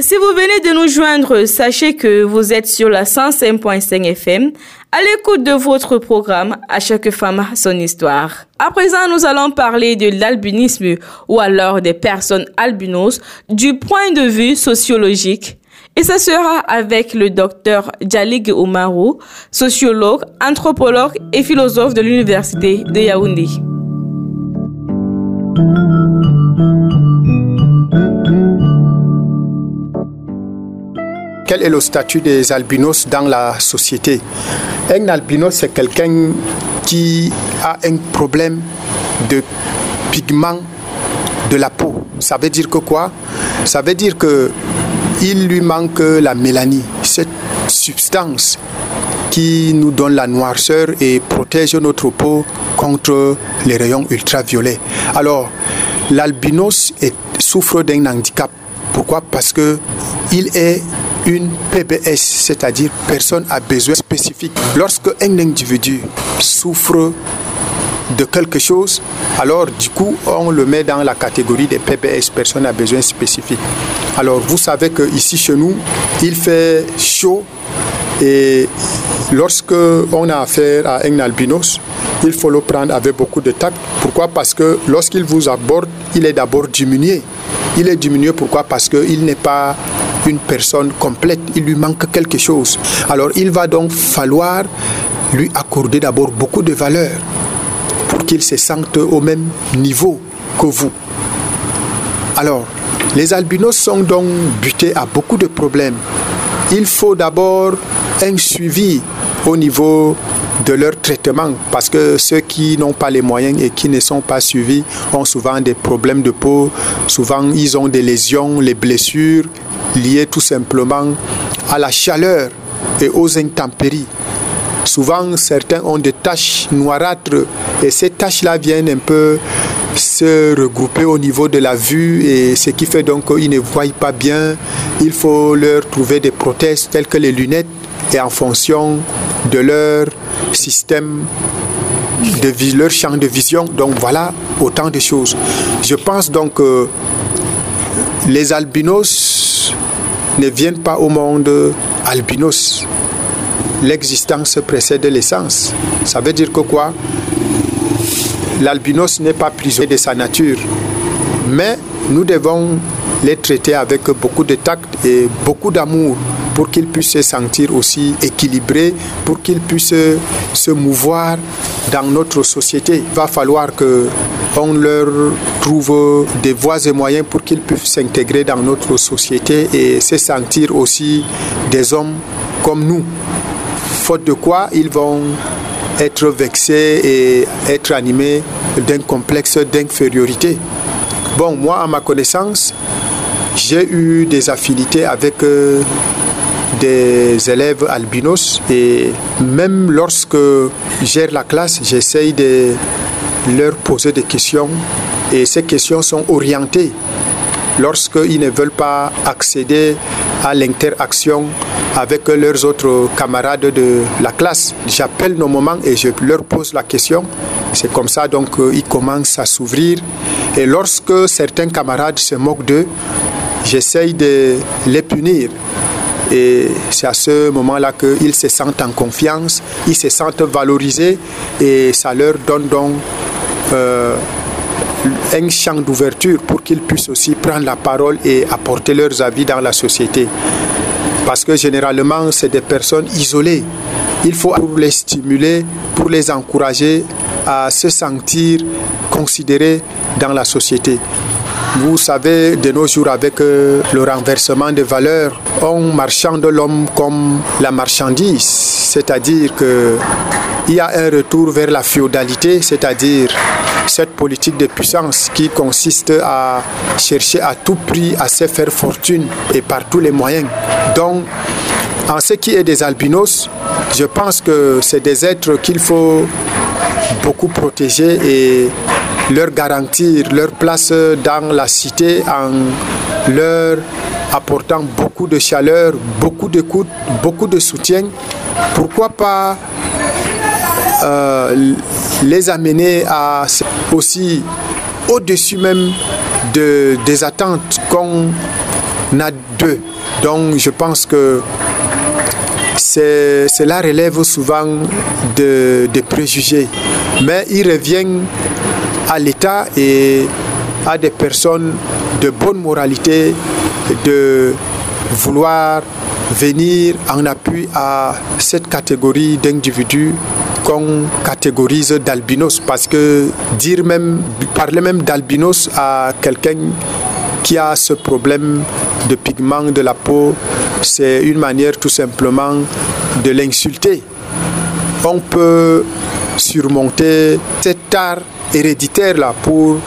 Si 0.00 0.16
vous 0.16 0.32
venez 0.34 0.60
de 0.64 0.72
nous 0.74 0.88
joindre, 0.88 1.46
sachez 1.46 1.94
que 1.94 2.22
vous 2.22 2.52
êtes 2.52 2.66
sur 2.66 2.88
la 2.88 3.04
105.5 3.04 4.04
FM 4.06 4.50
à 4.90 4.98
l'écoute 5.02 5.44
de 5.44 5.52
votre 5.52 5.98
programme 5.98 6.56
À 6.68 6.80
chaque 6.80 7.10
femme 7.10 7.46
son 7.54 7.78
histoire. 7.78 8.46
À 8.58 8.70
présent, 8.70 9.06
nous 9.10 9.26
allons 9.26 9.50
parler 9.50 9.94
de 9.96 10.08
l'albinisme 10.18 10.96
ou 11.28 11.40
alors 11.40 11.82
des 11.82 11.92
personnes 11.92 12.46
albinos 12.56 13.20
du 13.50 13.78
point 13.78 14.10
de 14.12 14.22
vue 14.22 14.56
sociologique. 14.56 15.58
Et 15.94 16.04
ce 16.04 16.18
sera 16.18 16.60
avec 16.60 17.14
le 17.14 17.30
docteur 17.30 17.92
Djalig 18.00 18.50
Oumarou, 18.54 19.18
sociologue, 19.50 20.22
anthropologue 20.42 21.18
et 21.32 21.42
philosophe 21.42 21.94
de 21.94 22.00
l'université 22.00 22.82
de 22.84 23.00
Yaoundé. 23.00 23.46
quel 31.52 31.64
est 31.64 31.68
le 31.68 31.80
statut 31.80 32.22
des 32.22 32.50
albinos 32.50 33.06
dans 33.10 33.28
la 33.28 33.60
société? 33.60 34.22
Un 34.88 35.06
albinos, 35.08 35.54
c'est 35.54 35.68
quelqu'un 35.68 36.30
qui 36.86 37.30
a 37.62 37.76
un 37.84 37.96
problème 38.10 38.58
de 39.28 39.42
pigment 40.10 40.60
de 41.50 41.56
la 41.56 41.68
peau. 41.68 42.06
Ça 42.20 42.38
veut 42.38 42.48
dire 42.48 42.70
que 42.70 42.78
quoi? 42.78 43.12
Ça 43.66 43.82
veut 43.82 43.94
dire 43.94 44.16
que 44.16 44.50
il 45.20 45.46
lui 45.46 45.60
manque 45.60 46.00
la 46.00 46.34
mélanie, 46.34 46.84
cette 47.02 47.28
substance 47.68 48.58
qui 49.30 49.72
nous 49.74 49.90
donne 49.90 50.14
la 50.14 50.26
noirceur 50.26 50.88
et 51.00 51.20
protège 51.20 51.74
notre 51.76 52.10
peau 52.10 52.44
contre 52.76 53.36
les 53.66 53.76
rayons 53.76 54.06
ultraviolets. 54.10 54.78
Alors, 55.14 55.50
l'albinos 56.10 56.92
souffre 57.38 57.82
d'un 57.82 58.06
handicap. 58.06 58.50
Pourquoi? 58.92 59.20
Parce 59.22 59.52
que 59.52 59.78
il 60.32 60.54
est 60.56 60.82
une 61.26 61.50
PBS, 61.70 62.16
c'est-à-dire 62.16 62.90
personne 63.06 63.46
à 63.48 63.60
besoin 63.60 63.94
spécifique. 63.94 64.52
Lorsque 64.76 65.08
un 65.22 65.38
individu 65.38 66.00
souffre 66.40 67.12
de 68.16 68.24
quelque 68.24 68.58
chose, 68.58 69.00
alors 69.38 69.66
du 69.66 69.88
coup, 69.90 70.16
on 70.26 70.50
le 70.50 70.66
met 70.66 70.84
dans 70.84 71.02
la 71.02 71.14
catégorie 71.14 71.66
des 71.66 71.78
PBS, 71.78 72.30
personne 72.34 72.66
à 72.66 72.72
besoin 72.72 73.00
spécifique. 73.02 73.58
Alors 74.16 74.40
vous 74.40 74.58
savez 74.58 74.90
que 74.90 75.02
ici 75.14 75.36
chez 75.36 75.54
nous, 75.54 75.74
il 76.22 76.34
fait 76.34 76.84
chaud 76.98 77.44
et 78.20 78.68
lorsque 79.32 79.74
on 80.12 80.28
a 80.28 80.38
affaire 80.38 80.86
à 80.86 81.06
un 81.06 81.18
albinos, 81.20 81.80
il 82.24 82.32
faut 82.32 82.50
le 82.50 82.60
prendre 82.60 82.94
avec 82.94 83.16
beaucoup 83.16 83.40
de 83.40 83.52
tact. 83.52 83.76
Pourquoi? 84.00 84.28
Parce 84.28 84.54
que 84.54 84.78
lorsqu'il 84.86 85.24
vous 85.24 85.48
aborde, 85.48 85.88
il 86.14 86.24
est 86.26 86.32
d'abord 86.32 86.68
diminué. 86.68 87.22
Il 87.76 87.88
est 87.88 87.96
diminué 87.96 88.32
pourquoi? 88.32 88.62
Parce 88.64 88.88
qu'il 88.88 89.24
n'est 89.24 89.34
pas 89.34 89.74
une 90.26 90.38
personne 90.38 90.92
complète, 90.98 91.40
il 91.56 91.64
lui 91.64 91.74
manque 91.74 92.10
quelque 92.12 92.38
chose. 92.38 92.78
Alors 93.08 93.30
il 93.34 93.50
va 93.50 93.66
donc 93.66 93.90
falloir 93.90 94.64
lui 95.32 95.50
accorder 95.54 95.98
d'abord 95.98 96.30
beaucoup 96.30 96.62
de 96.62 96.74
valeur 96.74 97.10
pour 98.22 98.26
qu'il 98.28 98.42
se 98.42 98.56
sente 98.56 98.96
au 98.98 99.20
même 99.20 99.48
niveau 99.76 100.20
que 100.56 100.66
vous. 100.66 100.92
Alors, 102.36 102.64
les 103.16 103.32
albinos 103.34 103.76
sont 103.76 103.98
donc 103.98 104.26
butés 104.60 104.94
à 104.94 105.06
beaucoup 105.06 105.36
de 105.36 105.48
problèmes. 105.48 105.96
Il 106.70 106.86
faut 106.86 107.16
d'abord 107.16 107.72
un 108.22 108.36
suivi 108.36 109.00
au 109.44 109.56
niveau 109.56 110.14
de 110.64 110.72
leur 110.72 110.92
traitement 111.00 111.50
parce 111.72 111.88
que 111.88 112.16
ceux 112.16 112.38
qui 112.38 112.78
n'ont 112.78 112.92
pas 112.92 113.10
les 113.10 113.22
moyens 113.22 113.60
et 113.60 113.70
qui 113.70 113.88
ne 113.88 113.98
sont 113.98 114.20
pas 114.20 114.40
suivis 114.40 114.84
ont 115.12 115.24
souvent 115.24 115.60
des 115.60 115.74
problèmes 115.74 116.22
de 116.22 116.30
peau, 116.30 116.70
souvent 117.08 117.50
ils 117.52 117.76
ont 117.76 117.88
des 117.88 118.02
lésions, 118.02 118.60
les 118.60 118.74
blessures 118.74 119.46
liées 119.96 120.26
tout 120.30 120.40
simplement 120.40 121.08
à 121.68 121.76
la 121.76 121.90
chaleur 121.90 122.50
et 123.00 123.08
aux 123.08 123.36
intempéries. 123.36 124.06
Souvent, 124.84 125.36
certains 125.36 125.82
ont 125.84 125.98
des 125.98 126.12
taches 126.12 126.68
noirâtres 126.72 127.46
et 127.82 127.90
ces 127.90 128.10
taches-là 128.10 128.58
viennent 128.58 128.88
un 128.88 128.98
peu 128.98 129.38
se 129.94 130.58
regrouper 130.60 131.04
au 131.04 131.18
niveau 131.18 131.48
de 131.48 131.58
la 131.58 131.74
vue 131.74 132.24
et 132.24 132.56
ce 132.56 132.70
qui 132.70 132.86
fait 132.86 133.02
donc 133.02 133.26
qu'ils 133.26 133.50
ne 133.50 133.58
voient 133.58 133.84
pas 133.98 134.12
bien. 134.12 134.56
Il 135.00 135.12
faut 135.12 135.54
leur 135.54 135.88
trouver 135.88 136.20
des 136.20 136.30
prothèses 136.30 136.88
telles 136.90 137.06
que 137.06 137.18
les 137.18 137.32
lunettes 137.32 137.66
et 138.12 138.20
en 138.20 138.30
fonction 138.30 138.98
de 139.50 139.58
leur 139.58 140.06
système 140.52 141.24
de 142.42 142.78
leur 142.78 142.90
champ 142.90 143.16
de 143.16 143.26
vision. 143.26 143.64
Donc 143.64 143.98
voilà 143.98 144.32
autant 144.60 144.90
de 144.90 144.98
choses. 144.98 145.36
Je 145.82 145.94
pense 145.94 146.30
donc 146.30 146.54
que 146.54 146.88
les 148.28 148.52
albinos 148.52 149.72
ne 150.38 150.48
viennent 150.48 150.78
pas 150.78 150.96
au 150.98 151.08
monde 151.08 151.50
albinos. 152.06 152.86
L'existence 153.82 154.58
précède 154.64 155.04
l'essence. 155.06 155.72
Ça 156.04 156.20
veut 156.20 156.32
dire 156.32 156.52
que 156.52 156.60
quoi? 156.60 156.92
L'albinos 158.60 159.18
n'est 159.18 159.32
pas 159.32 159.50
prisonnier 159.50 159.88
de 159.88 159.96
sa 159.96 160.14
nature. 160.14 160.58
Mais 161.48 161.76
nous 162.08 162.24
devons 162.24 162.78
les 163.24 163.36
traiter 163.36 163.74
avec 163.74 164.02
beaucoup 164.20 164.44
de 164.44 164.54
tact 164.54 165.04
et 165.04 165.28
beaucoup 165.44 165.72
d'amour 165.72 166.16
pour 166.54 166.70
qu'ils 166.70 166.86
puissent 166.86 167.10
se 167.10 167.22
sentir 167.22 167.74
aussi 167.74 168.14
équilibrés, 168.22 168.94
pour 169.24 169.42
qu'ils 169.42 169.60
puissent 169.60 169.94
se 170.54 170.70
mouvoir 170.70 171.38
dans 171.90 172.04
notre 172.04 172.44
société. 172.44 172.98
Il 172.98 173.14
va 173.14 173.26
falloir 173.26 173.74
que 173.74 174.06
on 174.56 174.74
leur 174.74 175.08
trouve 175.60 176.26
des 176.40 176.52
voies 176.52 176.86
et 176.86 176.92
moyens 176.92 177.26
pour 177.28 177.42
qu'ils 177.42 177.60
puissent 177.60 177.90
s'intégrer 177.92 178.44
dans 178.44 178.58
notre 178.58 178.96
société 178.96 179.68
et 179.72 180.00
se 180.00 180.18
sentir 180.18 180.76
aussi 180.76 181.24
des 181.70 181.92
hommes 181.92 182.14
comme 182.62 182.84
nous. 182.84 183.02
Faute 184.02 184.24
de 184.24 184.32
quoi, 184.32 184.68
ils 184.72 184.90
vont 184.90 185.20
être 186.00 186.26
vexés 186.26 187.00
et 187.04 187.72
être 187.72 187.92
animés 187.92 188.42
d'un 188.88 188.98
complexe 188.98 189.58
d'infériorité. 189.58 190.58
Bon, 191.38 191.54
moi, 191.54 191.78
à 191.82 191.86
ma 191.86 192.00
connaissance, 192.00 192.74
j'ai 193.54 193.88
eu 193.88 194.26
des 194.26 194.50
affinités 194.50 195.04
avec 195.04 195.44
euh, 195.44 195.82
des 196.80 197.48
élèves 197.48 197.86
albinos 197.88 198.60
et 198.68 199.12
même 199.40 199.88
lorsque 199.88 200.36
gère 201.04 201.30
la 201.30 201.44
classe, 201.44 201.78
j'essaye 201.84 202.32
de 202.32 202.72
leur 203.56 203.76
poser 203.76 204.10
des 204.10 204.24
questions 204.24 204.68
et 205.32 205.46
ces 205.46 205.62
questions 205.62 206.02
sont 206.02 206.24
orientées 206.28 206.90
lorsqu'ils 207.78 208.40
ne 208.40 208.50
veulent 208.50 208.72
pas 208.72 209.12
accéder 209.24 209.94
à 210.42 210.54
l'interaction 210.54 211.44
avec 211.96 212.28
leurs 212.28 212.64
autres 212.64 213.08
camarades 213.16 213.72
de 213.72 214.02
la 214.20 214.32
classe. 214.32 214.74
J'appelle 214.86 215.34
nos 215.34 215.48
moments 215.48 215.78
et 215.84 215.96
je 215.96 216.08
leur 216.22 216.44
pose 216.44 216.72
la 216.72 216.82
question. 216.82 217.24
C'est 217.72 217.92
comme 217.92 218.08
ça 218.08 218.28
donc 218.28 218.58
euh, 218.58 218.70
ils 218.74 218.84
commencent 218.84 219.38
à 219.38 219.46
s'ouvrir. 219.46 219.98
Et 220.56 220.66
lorsque 220.66 221.28
certains 221.28 221.68
camarades 221.68 222.18
se 222.18 222.34
moquent 222.34 222.64
d'eux, 222.64 222.86
j'essaye 223.64 224.14
de 224.14 224.56
les 224.86 225.02
punir. 225.02 225.50
Et 226.30 226.68
c'est 226.90 227.06
à 227.06 227.14
ce 227.14 227.50
moment-là 227.50 227.92
qu'ils 227.92 228.34
se 228.34 228.48
sentent 228.48 228.80
en 228.80 228.90
confiance, 228.92 229.62
ils 229.86 229.96
se 229.96 230.08
sentent 230.08 230.42
valorisés 230.42 231.18
et 231.60 231.92
ça 231.92 232.14
leur 232.14 232.34
donne 232.46 232.68
donc 232.68 232.92
euh, 233.72 234.16
un 235.34 235.48
champ 235.50 235.74
d'ouverture 235.74 236.40
pour 236.40 236.62
qu'ils 236.62 236.80
puissent 236.80 237.08
aussi 237.10 237.34
prendre 237.34 237.66
la 237.66 237.76
parole 237.76 238.18
et 238.24 238.46
apporter 238.50 238.94
leurs 238.94 239.20
avis 239.20 239.44
dans 239.44 239.60
la 239.60 239.72
société. 239.72 240.26
Parce 241.26 241.44
que 241.44 241.56
généralement, 241.56 242.30
c'est 242.32 242.48
des 242.48 242.60
personnes 242.60 243.06
isolées. 243.14 243.62
Il 244.24 244.34
faut 244.34 244.54
les 244.76 244.90
stimuler, 244.90 245.64
pour 245.94 246.08
les 246.08 246.30
encourager 246.30 247.04
à 247.46 247.70
se 247.70 247.88
sentir 247.88 248.60
considérés 249.10 249.80
dans 250.18 250.32
la 250.32 250.44
société. 250.44 250.98
Vous 251.76 251.96
savez, 251.96 252.56
de 252.56 252.70
nos 252.70 252.86
jours, 252.86 253.08
avec 253.08 253.40
euh, 253.40 253.80
le 253.94 254.04
renversement 254.04 254.70
des 254.72 254.82
valeurs, 254.82 255.40
on 255.62 255.80
marchande 255.92 256.44
l'homme 256.44 256.86
comme 256.94 257.40
la 257.60 257.70
marchandise, 257.70 258.42
c'est-à-dire 258.42 259.54
que 259.54 259.96
il 260.68 260.74
y 260.74 260.80
a 260.80 260.90
un 260.94 261.10
retour 261.10 261.50
vers 261.50 261.70
la 261.70 261.82
féodalité, 261.82 262.60
c'est-à-dire 262.62 263.30
cette 263.86 264.10
politique 264.10 264.56
de 264.58 264.66
puissance 264.66 265.30
qui 265.32 265.48
consiste 265.48 266.12
à 266.22 266.62
chercher 266.98 267.40
à 267.40 267.54
tout 267.54 267.74
prix 267.74 268.14
à 268.18 268.28
se 268.28 268.46
faire 268.46 268.70
fortune 268.70 269.26
et 269.54 269.62
par 269.62 269.88
tous 269.88 269.98
les 270.00 270.10
moyens. 270.12 270.46
Donc, 270.94 271.24
en 272.08 272.20
ce 272.20 272.34
qui 272.34 272.54
est 272.54 272.64
des 272.64 272.82
albinos, 272.82 273.48
je 273.96 274.04
pense 274.04 274.40
que 274.40 274.78
c'est 274.82 275.00
des 275.00 275.24
êtres 275.24 275.56
qu'il 275.60 275.78
faut 275.78 276.26
beaucoup 277.22 277.48
protéger 277.48 278.18
et 278.22 278.68
leur 279.34 279.50
garantir 279.50 280.32
leur 280.32 280.50
place 280.50 280.92
dans 280.92 281.52
la 281.52 281.66
cité 281.68 282.22
en 282.26 283.30
leur 283.32 283.78
apportant 284.32 284.82
beaucoup 284.96 285.26
de 285.26 285.38
chaleur, 285.38 285.92
beaucoup 286.20 286.48
d'écoute, 286.48 286.88
beaucoup 287.22 287.46
de 287.46 287.58
soutien. 287.58 288.02
Pourquoi 288.74 289.08
pas 289.10 289.56
euh, 291.04 291.74
les 292.22 292.48
amener 292.48 293.04
aussi 293.92 294.42
au-dessus 295.08 295.58
même 295.58 295.90
de, 296.54 296.96
des 297.04 297.24
attentes 297.24 297.80
qu'on 297.90 298.28
a 299.18 299.30
d'eux. 299.58 299.80
Donc 300.22 300.56
je 300.56 300.70
pense 300.70 301.06
que 301.06 301.42
cela 302.76 303.80
relève 303.80 304.22
souvent 304.22 304.66
de, 305.36 305.88
préjugés. 306.08 306.68
Mais 307.24 307.44
il 307.50 307.70
revient 307.70 308.06
à 309.12 309.18
l'État 309.18 309.66
et 309.76 310.26
à 310.86 310.96
des 310.96 311.10
personnes 311.10 311.74
de 312.22 312.30
bonne 312.30 312.56
moralité 312.56 313.34
de 314.06 314.54
vouloir 315.10 315.82
venir 316.40 316.94
en 317.10 317.26
appui 317.26 317.68
à 317.74 318.14
cette 318.38 318.68
catégorie 318.68 319.36
d'individus 319.36 320.14
qu'on 320.64 321.04
catégorise 321.22 321.92
d'albinos 321.92 322.58
parce 322.60 322.86
que 322.86 323.28
dire 323.58 323.84
même, 323.84 324.22
parler 324.54 324.80
même 324.80 325.02
d'albinos 325.02 325.68
à 325.76 326.14
quelqu'un 326.22 326.72
qui 327.42 327.58
a 327.58 327.76
ce 327.76 327.92
problème 327.92 328.62
de 329.10 329.14
pigment 329.16 329.64
de 329.64 329.82
la 329.82 329.92
peau, 329.92 330.34
c'est 330.80 331.22
une 331.22 331.38
manière 331.38 331.76
tout 331.76 331.90
simplement 331.90 332.54
de 333.22 333.30
l'insulter. 333.30 334.02
On 335.04 335.18
peut 335.18 335.84
surmonter 336.36 337.38
cet 337.60 337.94
art 337.94 338.18
héréditaire 338.54 339.16
là 339.18 339.34
pour 339.42 339.78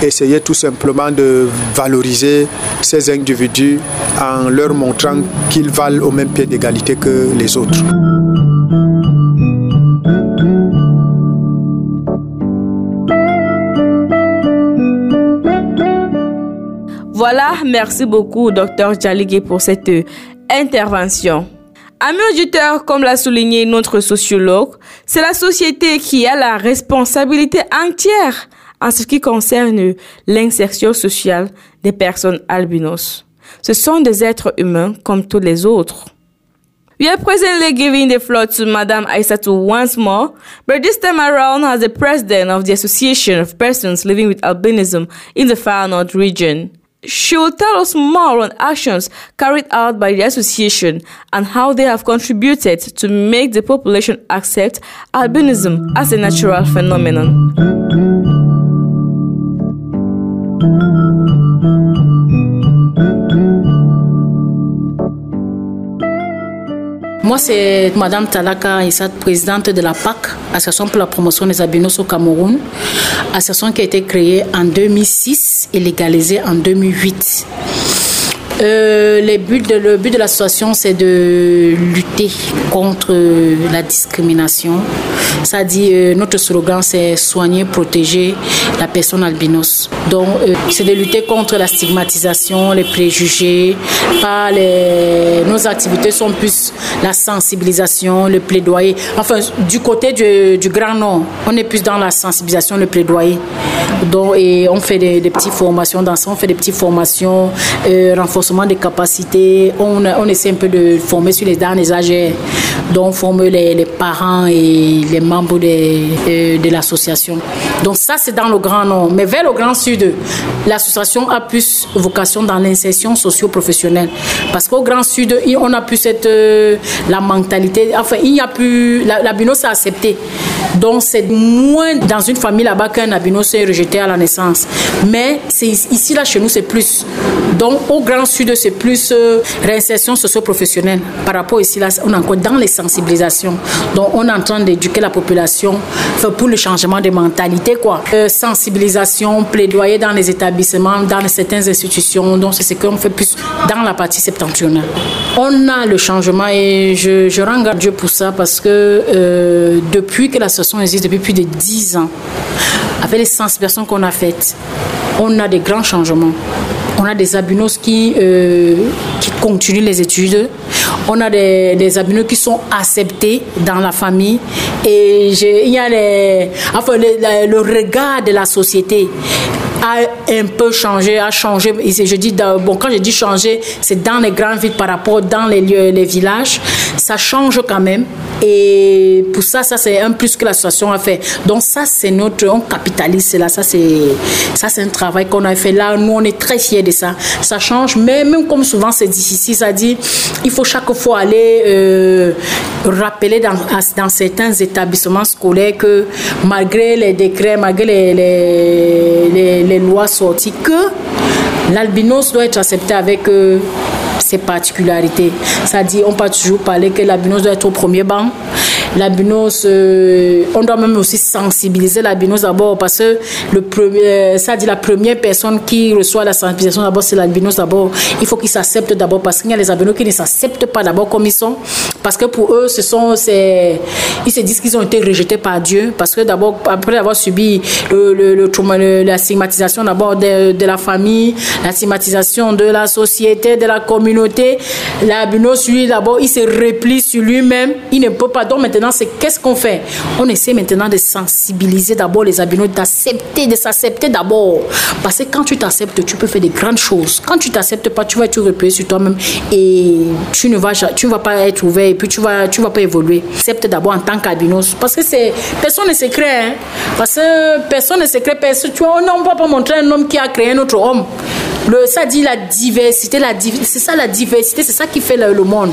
essayer 0.00 0.40
tout 0.40 0.54
simplement 0.54 1.10
de 1.10 1.48
valoriser 1.74 2.46
ces 2.80 3.10
individus 3.10 3.78
en 4.20 4.48
leur 4.48 4.74
montrant 4.74 5.18
qu'ils 5.50 5.70
valent 5.70 6.04
au 6.06 6.10
même 6.10 6.28
pied 6.28 6.46
d'égalité 6.46 6.96
que 6.96 7.28
les 7.38 7.56
autres. 7.56 7.82
Voilà, 17.14 17.52
merci 17.64 18.04
beaucoup, 18.04 18.50
docteur 18.50 18.98
Jaligé, 18.98 19.40
pour 19.40 19.60
cette 19.60 19.90
intervention. 20.50 21.46
Amis 22.04 22.18
auditeurs, 22.32 22.84
comme 22.84 23.04
l'a 23.04 23.16
souligné 23.16 23.64
notre 23.64 24.00
sociologue, 24.00 24.74
c'est 25.06 25.20
la 25.20 25.34
société 25.34 26.00
qui 26.00 26.26
a 26.26 26.34
la 26.34 26.56
responsabilité 26.56 27.60
entière 27.72 28.48
en 28.80 28.90
ce 28.90 29.04
qui 29.04 29.20
concerne 29.20 29.94
l'insertion 30.26 30.92
sociale 30.94 31.50
des 31.84 31.92
personnes 31.92 32.40
albinos. 32.48 33.24
Ce 33.62 33.72
sont 33.72 34.00
des 34.00 34.24
êtres 34.24 34.52
humains 34.58 34.94
comme 35.04 35.28
tous 35.28 35.38
les 35.38 35.64
autres. 35.64 36.06
We 36.98 37.08
are 37.08 37.18
presently 37.18 37.72
giving 37.72 38.08
the 38.08 38.18
floor 38.18 38.48
to 38.48 38.66
Madame 38.66 39.06
Aissatou 39.06 39.52
once 39.52 39.96
more, 39.96 40.32
but 40.66 40.82
this 40.82 40.98
time 40.98 41.20
around 41.20 41.62
as 41.62 41.82
the 41.82 41.88
president 41.88 42.50
of 42.50 42.64
the 42.64 42.72
Association 42.72 43.38
of 43.38 43.56
Persons 43.58 44.04
Living 44.04 44.26
with 44.26 44.40
Albinism 44.42 45.06
in 45.36 45.46
the 45.46 45.54
Far 45.54 45.86
North 45.86 46.16
region. 46.16 46.72
She 47.04 47.36
will 47.36 47.50
tell 47.50 47.80
us 47.80 47.96
more 47.96 48.38
on 48.38 48.52
actions 48.58 49.10
carried 49.36 49.66
out 49.72 49.98
by 49.98 50.12
the 50.12 50.22
association 50.22 51.02
and 51.32 51.44
how 51.44 51.72
they 51.72 51.82
have 51.82 52.04
contributed 52.04 52.78
to 52.80 53.08
make 53.08 53.52
the 53.52 53.62
population 53.62 54.24
accept 54.30 54.78
albinism 55.12 55.92
as 55.96 56.12
a 56.12 56.16
natural 56.16 56.64
phenomenon. 56.64 57.72
Moi, 67.24 67.38
c'est 67.38 67.92
Madame 67.94 68.26
Talaka 68.26 68.84
Issa, 68.84 69.08
présidente 69.08 69.70
de 69.70 69.80
la 69.80 69.92
PAC, 69.94 70.16
Association 70.52 70.88
pour 70.88 70.98
la 70.98 71.06
promotion 71.06 71.46
des 71.46 71.60
albinos 71.60 71.96
au 72.00 72.04
Cameroun, 72.04 72.58
association 73.32 73.70
qui 73.70 73.80
a 73.80 73.84
été 73.84 74.02
créée 74.02 74.42
en 74.52 74.64
2006 74.64 75.68
et 75.72 75.78
légalisée 75.78 76.42
en 76.42 76.56
2008. 76.56 77.46
Euh, 78.60 79.20
les 79.20 79.38
buts 79.38 79.60
de, 79.60 79.74
le 79.76 79.96
but 79.96 80.12
de 80.12 80.18
l'association, 80.18 80.74
c'est 80.74 80.94
de 80.94 81.74
lutter 81.94 82.30
contre 82.70 83.12
la 83.72 83.82
discrimination. 83.82 84.80
Ça 85.42 85.64
dit, 85.64 85.90
euh, 85.92 86.14
notre 86.14 86.38
slogan, 86.38 86.80
c'est 86.82 87.16
soigner, 87.16 87.64
protéger 87.64 88.34
la 88.78 88.86
personne 88.86 89.24
albinos. 89.24 89.88
Donc, 90.10 90.28
euh, 90.46 90.54
c'est 90.70 90.84
de 90.84 90.92
lutter 90.92 91.22
contre 91.22 91.56
la 91.56 91.66
stigmatisation, 91.66 92.72
les 92.72 92.84
préjugés. 92.84 93.76
Nos 95.46 95.66
activités 95.66 96.10
sont 96.10 96.30
plus 96.30 96.72
la 97.02 97.12
sensibilisation, 97.12 98.28
le 98.28 98.40
plaidoyer. 98.40 98.94
Enfin, 99.18 99.40
du 99.68 99.80
côté 99.80 100.12
du, 100.12 100.68
Grand 100.68 100.94
Nord, 100.94 101.22
on 101.46 101.56
est 101.56 101.64
plus 101.64 101.82
dans 101.82 101.98
la 101.98 102.10
sensibilisation, 102.10 102.76
le 102.76 102.86
plaidoyer. 102.86 103.38
Donc, 104.10 104.34
et 104.36 104.68
on 104.68 104.80
fait 104.80 104.98
des, 104.98 105.20
des 105.20 105.30
petites 105.30 105.52
formations 105.52 106.02
dans 106.02 106.16
ça, 106.16 106.30
on 106.30 106.36
fait 106.36 106.46
des 106.46 106.54
petites 106.54 106.74
formations, 106.74 107.50
euh, 107.86 108.14
renforcement 108.42 108.66
des 108.66 108.76
capacités. 108.76 109.72
On, 109.78 110.28
essaie 110.28 110.50
un 110.50 110.54
peu 110.54 110.68
de 110.68 110.98
former 110.98 111.32
sur 111.32 111.46
les 111.46 111.56
derniers 111.56 111.92
âges. 111.92 112.12
Donc, 112.92 113.06
on 113.06 113.12
forme 113.12 113.44
les, 113.44 113.74
les, 113.74 113.84
parents 113.84 114.46
et 114.46 115.02
les 115.10 115.20
membres 115.20 115.58
de, 115.58 116.58
de, 116.58 116.70
l'association. 116.70 117.38
Donc, 117.84 117.96
ça, 117.96 118.16
c'est 118.18 118.34
dans 118.34 118.48
le 118.48 118.58
Grand 118.58 118.84
Nord. 118.84 119.10
Mais 119.12 119.24
vers 119.24 119.44
le 119.44 119.52
Grand 119.52 119.74
Sud, 119.74 120.14
l'association 120.66 121.30
a 121.30 121.40
plus 121.40 121.86
vocation 121.94 122.42
dans 122.42 122.58
l'insertion 122.58 123.14
socio-professionnelle. 123.14 124.08
Parce 124.52 124.66
qu'au 124.68 124.82
Grand 124.82 125.04
Sud, 125.04 125.38
on 125.58 125.72
a 125.72 125.82
plus 125.82 125.98
cette, 125.98 126.26
euh, 126.26 126.76
la 127.08 127.20
mentalité. 127.20 127.92
Enfin, 127.96 128.16
il 128.22 128.32
n'y 128.32 128.40
a 128.40 128.48
plus. 128.48 129.04
La, 129.04 129.22
la 129.22 129.32
BINOS 129.32 129.64
a 129.64 129.70
accepté. 129.70 130.16
Donc, 130.76 131.02
c'est 131.02 131.28
moins 131.28 131.96
dans 131.96 132.20
une 132.20 132.36
famille 132.36 132.64
là-bas 132.64 132.88
qu'un 132.88 133.12
albinos 133.12 133.54
est 133.54 133.64
rejeté 133.64 134.00
à 134.00 134.06
la 134.06 134.16
naissance. 134.16 134.66
Mais 135.06 135.40
c'est 135.48 135.66
ici, 135.66 136.14
là, 136.14 136.24
chez 136.24 136.40
nous, 136.40 136.48
c'est 136.48 136.62
plus. 136.62 137.04
Donc, 137.58 137.90
au 137.90 138.00
Grand 138.00 138.24
Sud, 138.26 138.54
c'est 138.54 138.70
plus 138.72 139.12
euh, 139.12 139.40
réinsertion 139.62 140.16
socio-professionnelle. 140.16 141.00
Par 141.24 141.34
rapport 141.34 141.60
ici, 141.60 141.80
on 142.04 142.12
est 142.12 142.16
encore 142.16 142.36
dans 142.36 142.56
les 142.56 142.66
sensibilisations. 142.66 143.54
Donc, 143.94 144.10
on 144.14 144.26
est 144.26 144.32
en 144.32 144.40
train 144.40 144.60
d'éduquer 144.60 145.00
la 145.00 145.10
population 145.10 145.78
pour 146.36 146.48
le 146.48 146.56
changement 146.56 147.00
de 147.00 147.10
mentalité, 147.10 147.76
quoi. 147.80 148.02
Euh, 148.12 148.28
sensibilisation, 148.28 149.44
plaidoyer 149.44 149.98
dans 149.98 150.12
les 150.12 150.30
établissements, 150.30 151.02
dans 151.02 151.26
certaines 151.28 151.68
institutions. 151.68 152.36
Donc, 152.36 152.54
c'est 152.54 152.62
ce 152.62 152.74
qu'on 152.74 152.96
fait 152.96 153.10
plus 153.10 153.36
dans 153.68 153.82
la 153.82 153.94
partie 153.94 154.20
septentrionale. 154.20 154.84
On 155.36 155.68
a 155.68 155.86
le 155.86 155.96
changement 155.96 156.48
et 156.48 156.94
je, 156.96 157.28
je 157.28 157.42
rends 157.42 157.62
Dieu 157.74 157.92
pour 157.92 158.10
ça 158.10 158.32
parce 158.32 158.60
que 158.60 158.68
euh, 158.68 159.80
depuis 159.92 160.30
que 160.30 160.38
l'association 160.38 160.80
existe, 160.80 161.04
depuis 161.04 161.18
plus 161.18 161.32
de 161.32 161.42
10 161.42 161.96
ans, 161.96 162.08
avec 163.02 163.18
les 163.18 163.24
sensibilisations 163.24 163.84
qu'on 163.84 164.02
a 164.02 164.10
faites, 164.10 164.54
on 165.20 165.38
a 165.38 165.48
des 165.48 165.58
grands 165.60 165.82
changements. 165.82 166.32
On 167.02 167.04
a 167.04 167.16
des 167.16 167.34
albinos 167.34 167.78
qui, 167.78 168.14
euh, 168.16 168.76
qui 169.20 169.32
continuent 169.40 169.82
les 169.84 170.00
études. 170.00 170.48
On 171.08 171.20
a 171.20 171.28
des, 171.28 171.74
des 171.74 172.24
qui 172.28 172.36
sont 172.36 172.60
acceptés 172.70 173.42
dans 173.56 173.80
la 173.80 173.90
famille. 173.90 174.38
Et 174.86 175.30
il 175.30 175.68
y 175.68 175.78
a 175.78 175.88
enfin, 176.78 176.96
le, 176.96 177.48
le 177.48 177.58
regard 177.60 178.22
de 178.22 178.30
la 178.30 178.44
société 178.44 179.08
a 179.82 180.32
un 180.32 180.46
peu 180.46 180.70
changé, 180.70 181.18
a 181.18 181.32
changé. 181.32 181.74
Je 181.84 182.14
dis, 182.14 182.32
bon, 182.64 182.76
quand 182.76 182.88
je 182.88 182.98
dis 182.98 183.10
changer, 183.10 183.60
c'est 183.80 184.00
dans 184.00 184.20
les 184.20 184.30
grandes 184.30 184.60
villes 184.60 184.76
par 184.78 184.86
rapport 184.86 185.20
dans 185.22 185.46
les 185.46 185.60
lieux, 185.60 185.90
les 185.90 186.04
villages. 186.04 186.60
Ça 187.02 187.16
change 187.16 187.60
quand 187.66 187.80
même. 187.80 188.04
Et 188.42 189.24
pour 189.32 189.42
ça, 189.42 189.64
ça 189.64 189.76
c'est 189.76 190.00
un 190.00 190.12
plus 190.12 190.36
que 190.36 190.44
l'association 190.44 190.92
a 190.92 191.00
fait. 191.00 191.18
Donc 191.44 191.62
ça, 191.62 191.84
c'est 191.84 192.12
notre, 192.12 192.46
on 192.46 192.60
capitalise 192.60 193.28
cela. 193.28 193.48
Ça 193.48 193.64
c'est, 193.64 194.14
ça 194.54 194.68
c'est 194.68 194.82
un 194.82 194.86
travail 194.86 195.26
qu'on 195.26 195.44
a 195.44 195.56
fait 195.56 195.72
là. 195.72 195.96
Nous, 195.96 196.12
on 196.12 196.22
est 196.22 196.38
très 196.38 196.60
fiers 196.60 196.84
de 196.84 196.92
ça. 196.92 197.16
Ça 197.40 197.58
change, 197.58 197.96
mais 197.96 198.22
même 198.24 198.46
comme 198.46 198.62
souvent 198.62 198.92
c'est 198.92 199.08
difficile, 199.08 199.56
ça 199.56 199.72
dit, 199.72 199.96
il 200.44 200.50
faut 200.52 200.62
chaque 200.62 200.92
fois 200.92 201.18
aller 201.18 201.64
euh, 201.66 202.32
rappeler 202.84 203.40
dans, 203.40 203.54
dans 203.96 204.08
certains 204.08 204.52
établissements 204.52 205.24
scolaires 205.24 205.76
que 205.76 206.06
malgré 206.44 206.94
les 206.94 207.14
décrets, 207.14 207.56
malgré 207.56 207.84
les, 208.14 208.14
les, 208.14 209.62
les, 209.64 209.78
lois 209.80 210.06
sorties, 210.06 210.52
que 210.62 211.72
l'albinos 211.74 212.32
doit 212.32 212.44
être 212.44 212.58
accepté 212.58 212.94
avec 212.94 213.26
euh, 213.26 213.58
ses 214.32 214.38
particularités. 214.38 215.30
Ça 215.66 215.84
dit, 215.84 216.02
on 216.06 216.14
peut 216.14 216.30
toujours 216.30 216.60
parler 216.60 216.90
que 216.90 217.02
l'albinos 217.02 217.42
doit 217.42 217.52
être 217.52 217.66
au 217.66 217.70
premier 217.70 218.02
banc. 218.02 218.30
L'albinos, 218.96 219.64
euh, 219.64 220.44
on 220.54 220.62
doit 220.62 220.76
même 220.76 220.96
aussi 220.96 221.16
sensibiliser 221.16 222.02
l'albinos 222.02 222.42
d'abord 222.42 222.76
parce 222.76 222.98
que 222.98 223.18
le 223.52 223.62
premier, 223.62 224.38
ça 224.38 224.56
dit 224.56 224.66
la 224.66 224.76
première 224.76 225.20
personne 225.20 225.60
qui 225.64 225.94
reçoit 225.94 226.24
la 226.24 226.32
sensibilisation 226.32 226.82
d'abord, 226.82 227.02
c'est 227.02 227.16
l'albinos 227.16 227.56
d'abord. 227.56 227.90
Il 228.20 228.26
faut 228.26 228.36
qu'ils 228.36 228.50
s'acceptent 228.50 228.92
d'abord 228.92 229.22
parce 229.22 229.40
qu'il 229.40 229.50
y 229.50 229.54
a 229.54 229.56
les 229.56 229.70
albinos 229.70 229.94
qui 229.96 230.04
ne 230.04 230.10
s'acceptent 230.10 230.66
pas 230.66 230.82
d'abord 230.82 231.08
comme 231.08 231.24
ils 231.24 231.32
sont. 231.32 231.56
Parce 232.02 232.16
que 232.16 232.26
pour 232.26 232.52
eux, 232.52 232.68
ce 232.68 232.82
sont, 232.82 233.14
ils 233.14 234.32
se 234.32 234.40
disent 234.40 234.60
qu'ils 234.60 234.76
ont 234.76 234.82
été 234.82 235.00
rejetés 235.00 235.36
par 235.36 235.60
Dieu 235.60 235.92
parce 235.96 236.14
que 236.14 236.20
d'abord, 236.22 236.60
après 236.66 236.96
avoir 236.96 237.16
subi 237.16 237.62
le, 237.90 238.12
le, 238.14 239.02
la 239.04 239.18
stigmatisation 239.18 239.84
d'abord 239.84 240.16
de, 240.16 240.66
la 240.66 240.76
famille, 240.76 241.34
la 241.64 241.72
stigmatisation 241.72 242.52
de 242.52 242.64
la 242.64 242.86
société, 242.86 243.56
de 243.56 243.66
la 243.66 243.80
communauté, 243.80 244.58
l'albinos, 245.06 245.68
lui, 245.68 245.86
d'abord, 245.86 246.18
il 246.20 246.28
se 246.28 246.40
replie 246.40 247.00
sur 247.00 247.22
lui-même. 247.22 247.72
Il 247.92 248.00
ne 248.00 248.08
peut 248.10 248.28
pas. 248.28 248.44
Donc 248.44 248.60
maintenant, 248.60 248.81
c'est 248.90 249.06
qu'est-ce 249.18 249.38
qu'on 249.38 249.54
fait? 249.54 249.82
On 250.18 250.28
essaie 250.28 250.54
maintenant 250.54 250.88
de 250.88 250.96
sensibiliser 250.96 251.94
d'abord 251.94 252.24
les 252.24 252.40
albinos, 252.40 252.68
d'accepter, 252.68 253.46
de 253.46 253.54
s'accepter 253.54 254.08
d'abord. 254.08 254.60
Parce 255.02 255.18
que 255.18 255.24
quand 255.24 255.44
tu 255.44 255.56
t'acceptes, 255.56 256.04
tu 256.04 256.16
peux 256.16 256.26
faire 256.26 256.40
des 256.40 256.48
grandes 256.48 256.78
choses. 256.78 257.20
Quand 257.24 257.38
tu 257.38 257.50
t'acceptes 257.50 257.88
pas, 257.90 258.04
tu 258.04 258.18
vas 258.18 258.28
te 258.28 258.40
replier 258.40 258.70
sur 258.70 258.86
toi-même 258.86 259.16
et 259.50 259.98
tu 260.32 260.48
ne 260.48 260.56
vas, 260.56 260.72
tu 260.72 261.06
vas 261.06 261.18
pas 261.18 261.36
être 261.46 261.62
ouvert 261.62 261.86
et 261.86 261.94
puis 261.94 262.08
tu 262.08 262.20
vas, 262.20 262.48
tu 262.48 262.60
vas 262.60 262.70
pas 262.70 262.80
évoluer. 262.80 263.22
Accepte 263.36 263.66
d'abord 263.66 263.92
en 263.92 264.00
tant 264.00 264.18
qu'albinos. 264.18 264.74
Parce 264.78 264.96
que 264.96 265.02
c'est, 265.02 265.32
personne 265.60 265.88
ne 265.88 265.94
se 265.94 266.06
crée. 266.06 266.24
Hein? 266.24 266.54
Parce 266.96 267.14
que 267.14 267.68
personne 267.68 268.00
ne 268.00 268.06
se 268.06 268.18
crée. 268.18 268.36
Personne, 268.40 268.72
tu 268.72 268.82
vois, 268.82 268.96
on 268.96 269.20
ne 269.20 269.24
va 269.24 269.34
pas 269.34 269.46
montrer 269.46 269.78
un 269.80 269.90
homme 269.90 270.08
qui 270.08 270.18
a 270.18 270.28
créé 270.28 270.52
un 270.52 270.58
autre 270.58 270.78
homme. 270.78 271.04
Le, 271.68 271.86
ça 271.86 272.06
dit 272.06 272.22
la 272.22 272.36
diversité, 272.36 273.20
la, 273.20 273.34
c'est 273.38 273.78
ça 273.78 273.94
la 273.94 274.08
diversité, 274.08 274.64
c'est 274.64 274.72
ça 274.72 274.86
qui 274.86 275.00
fait 275.00 275.16
le, 275.16 275.32
le, 275.32 275.44
monde. 275.44 275.70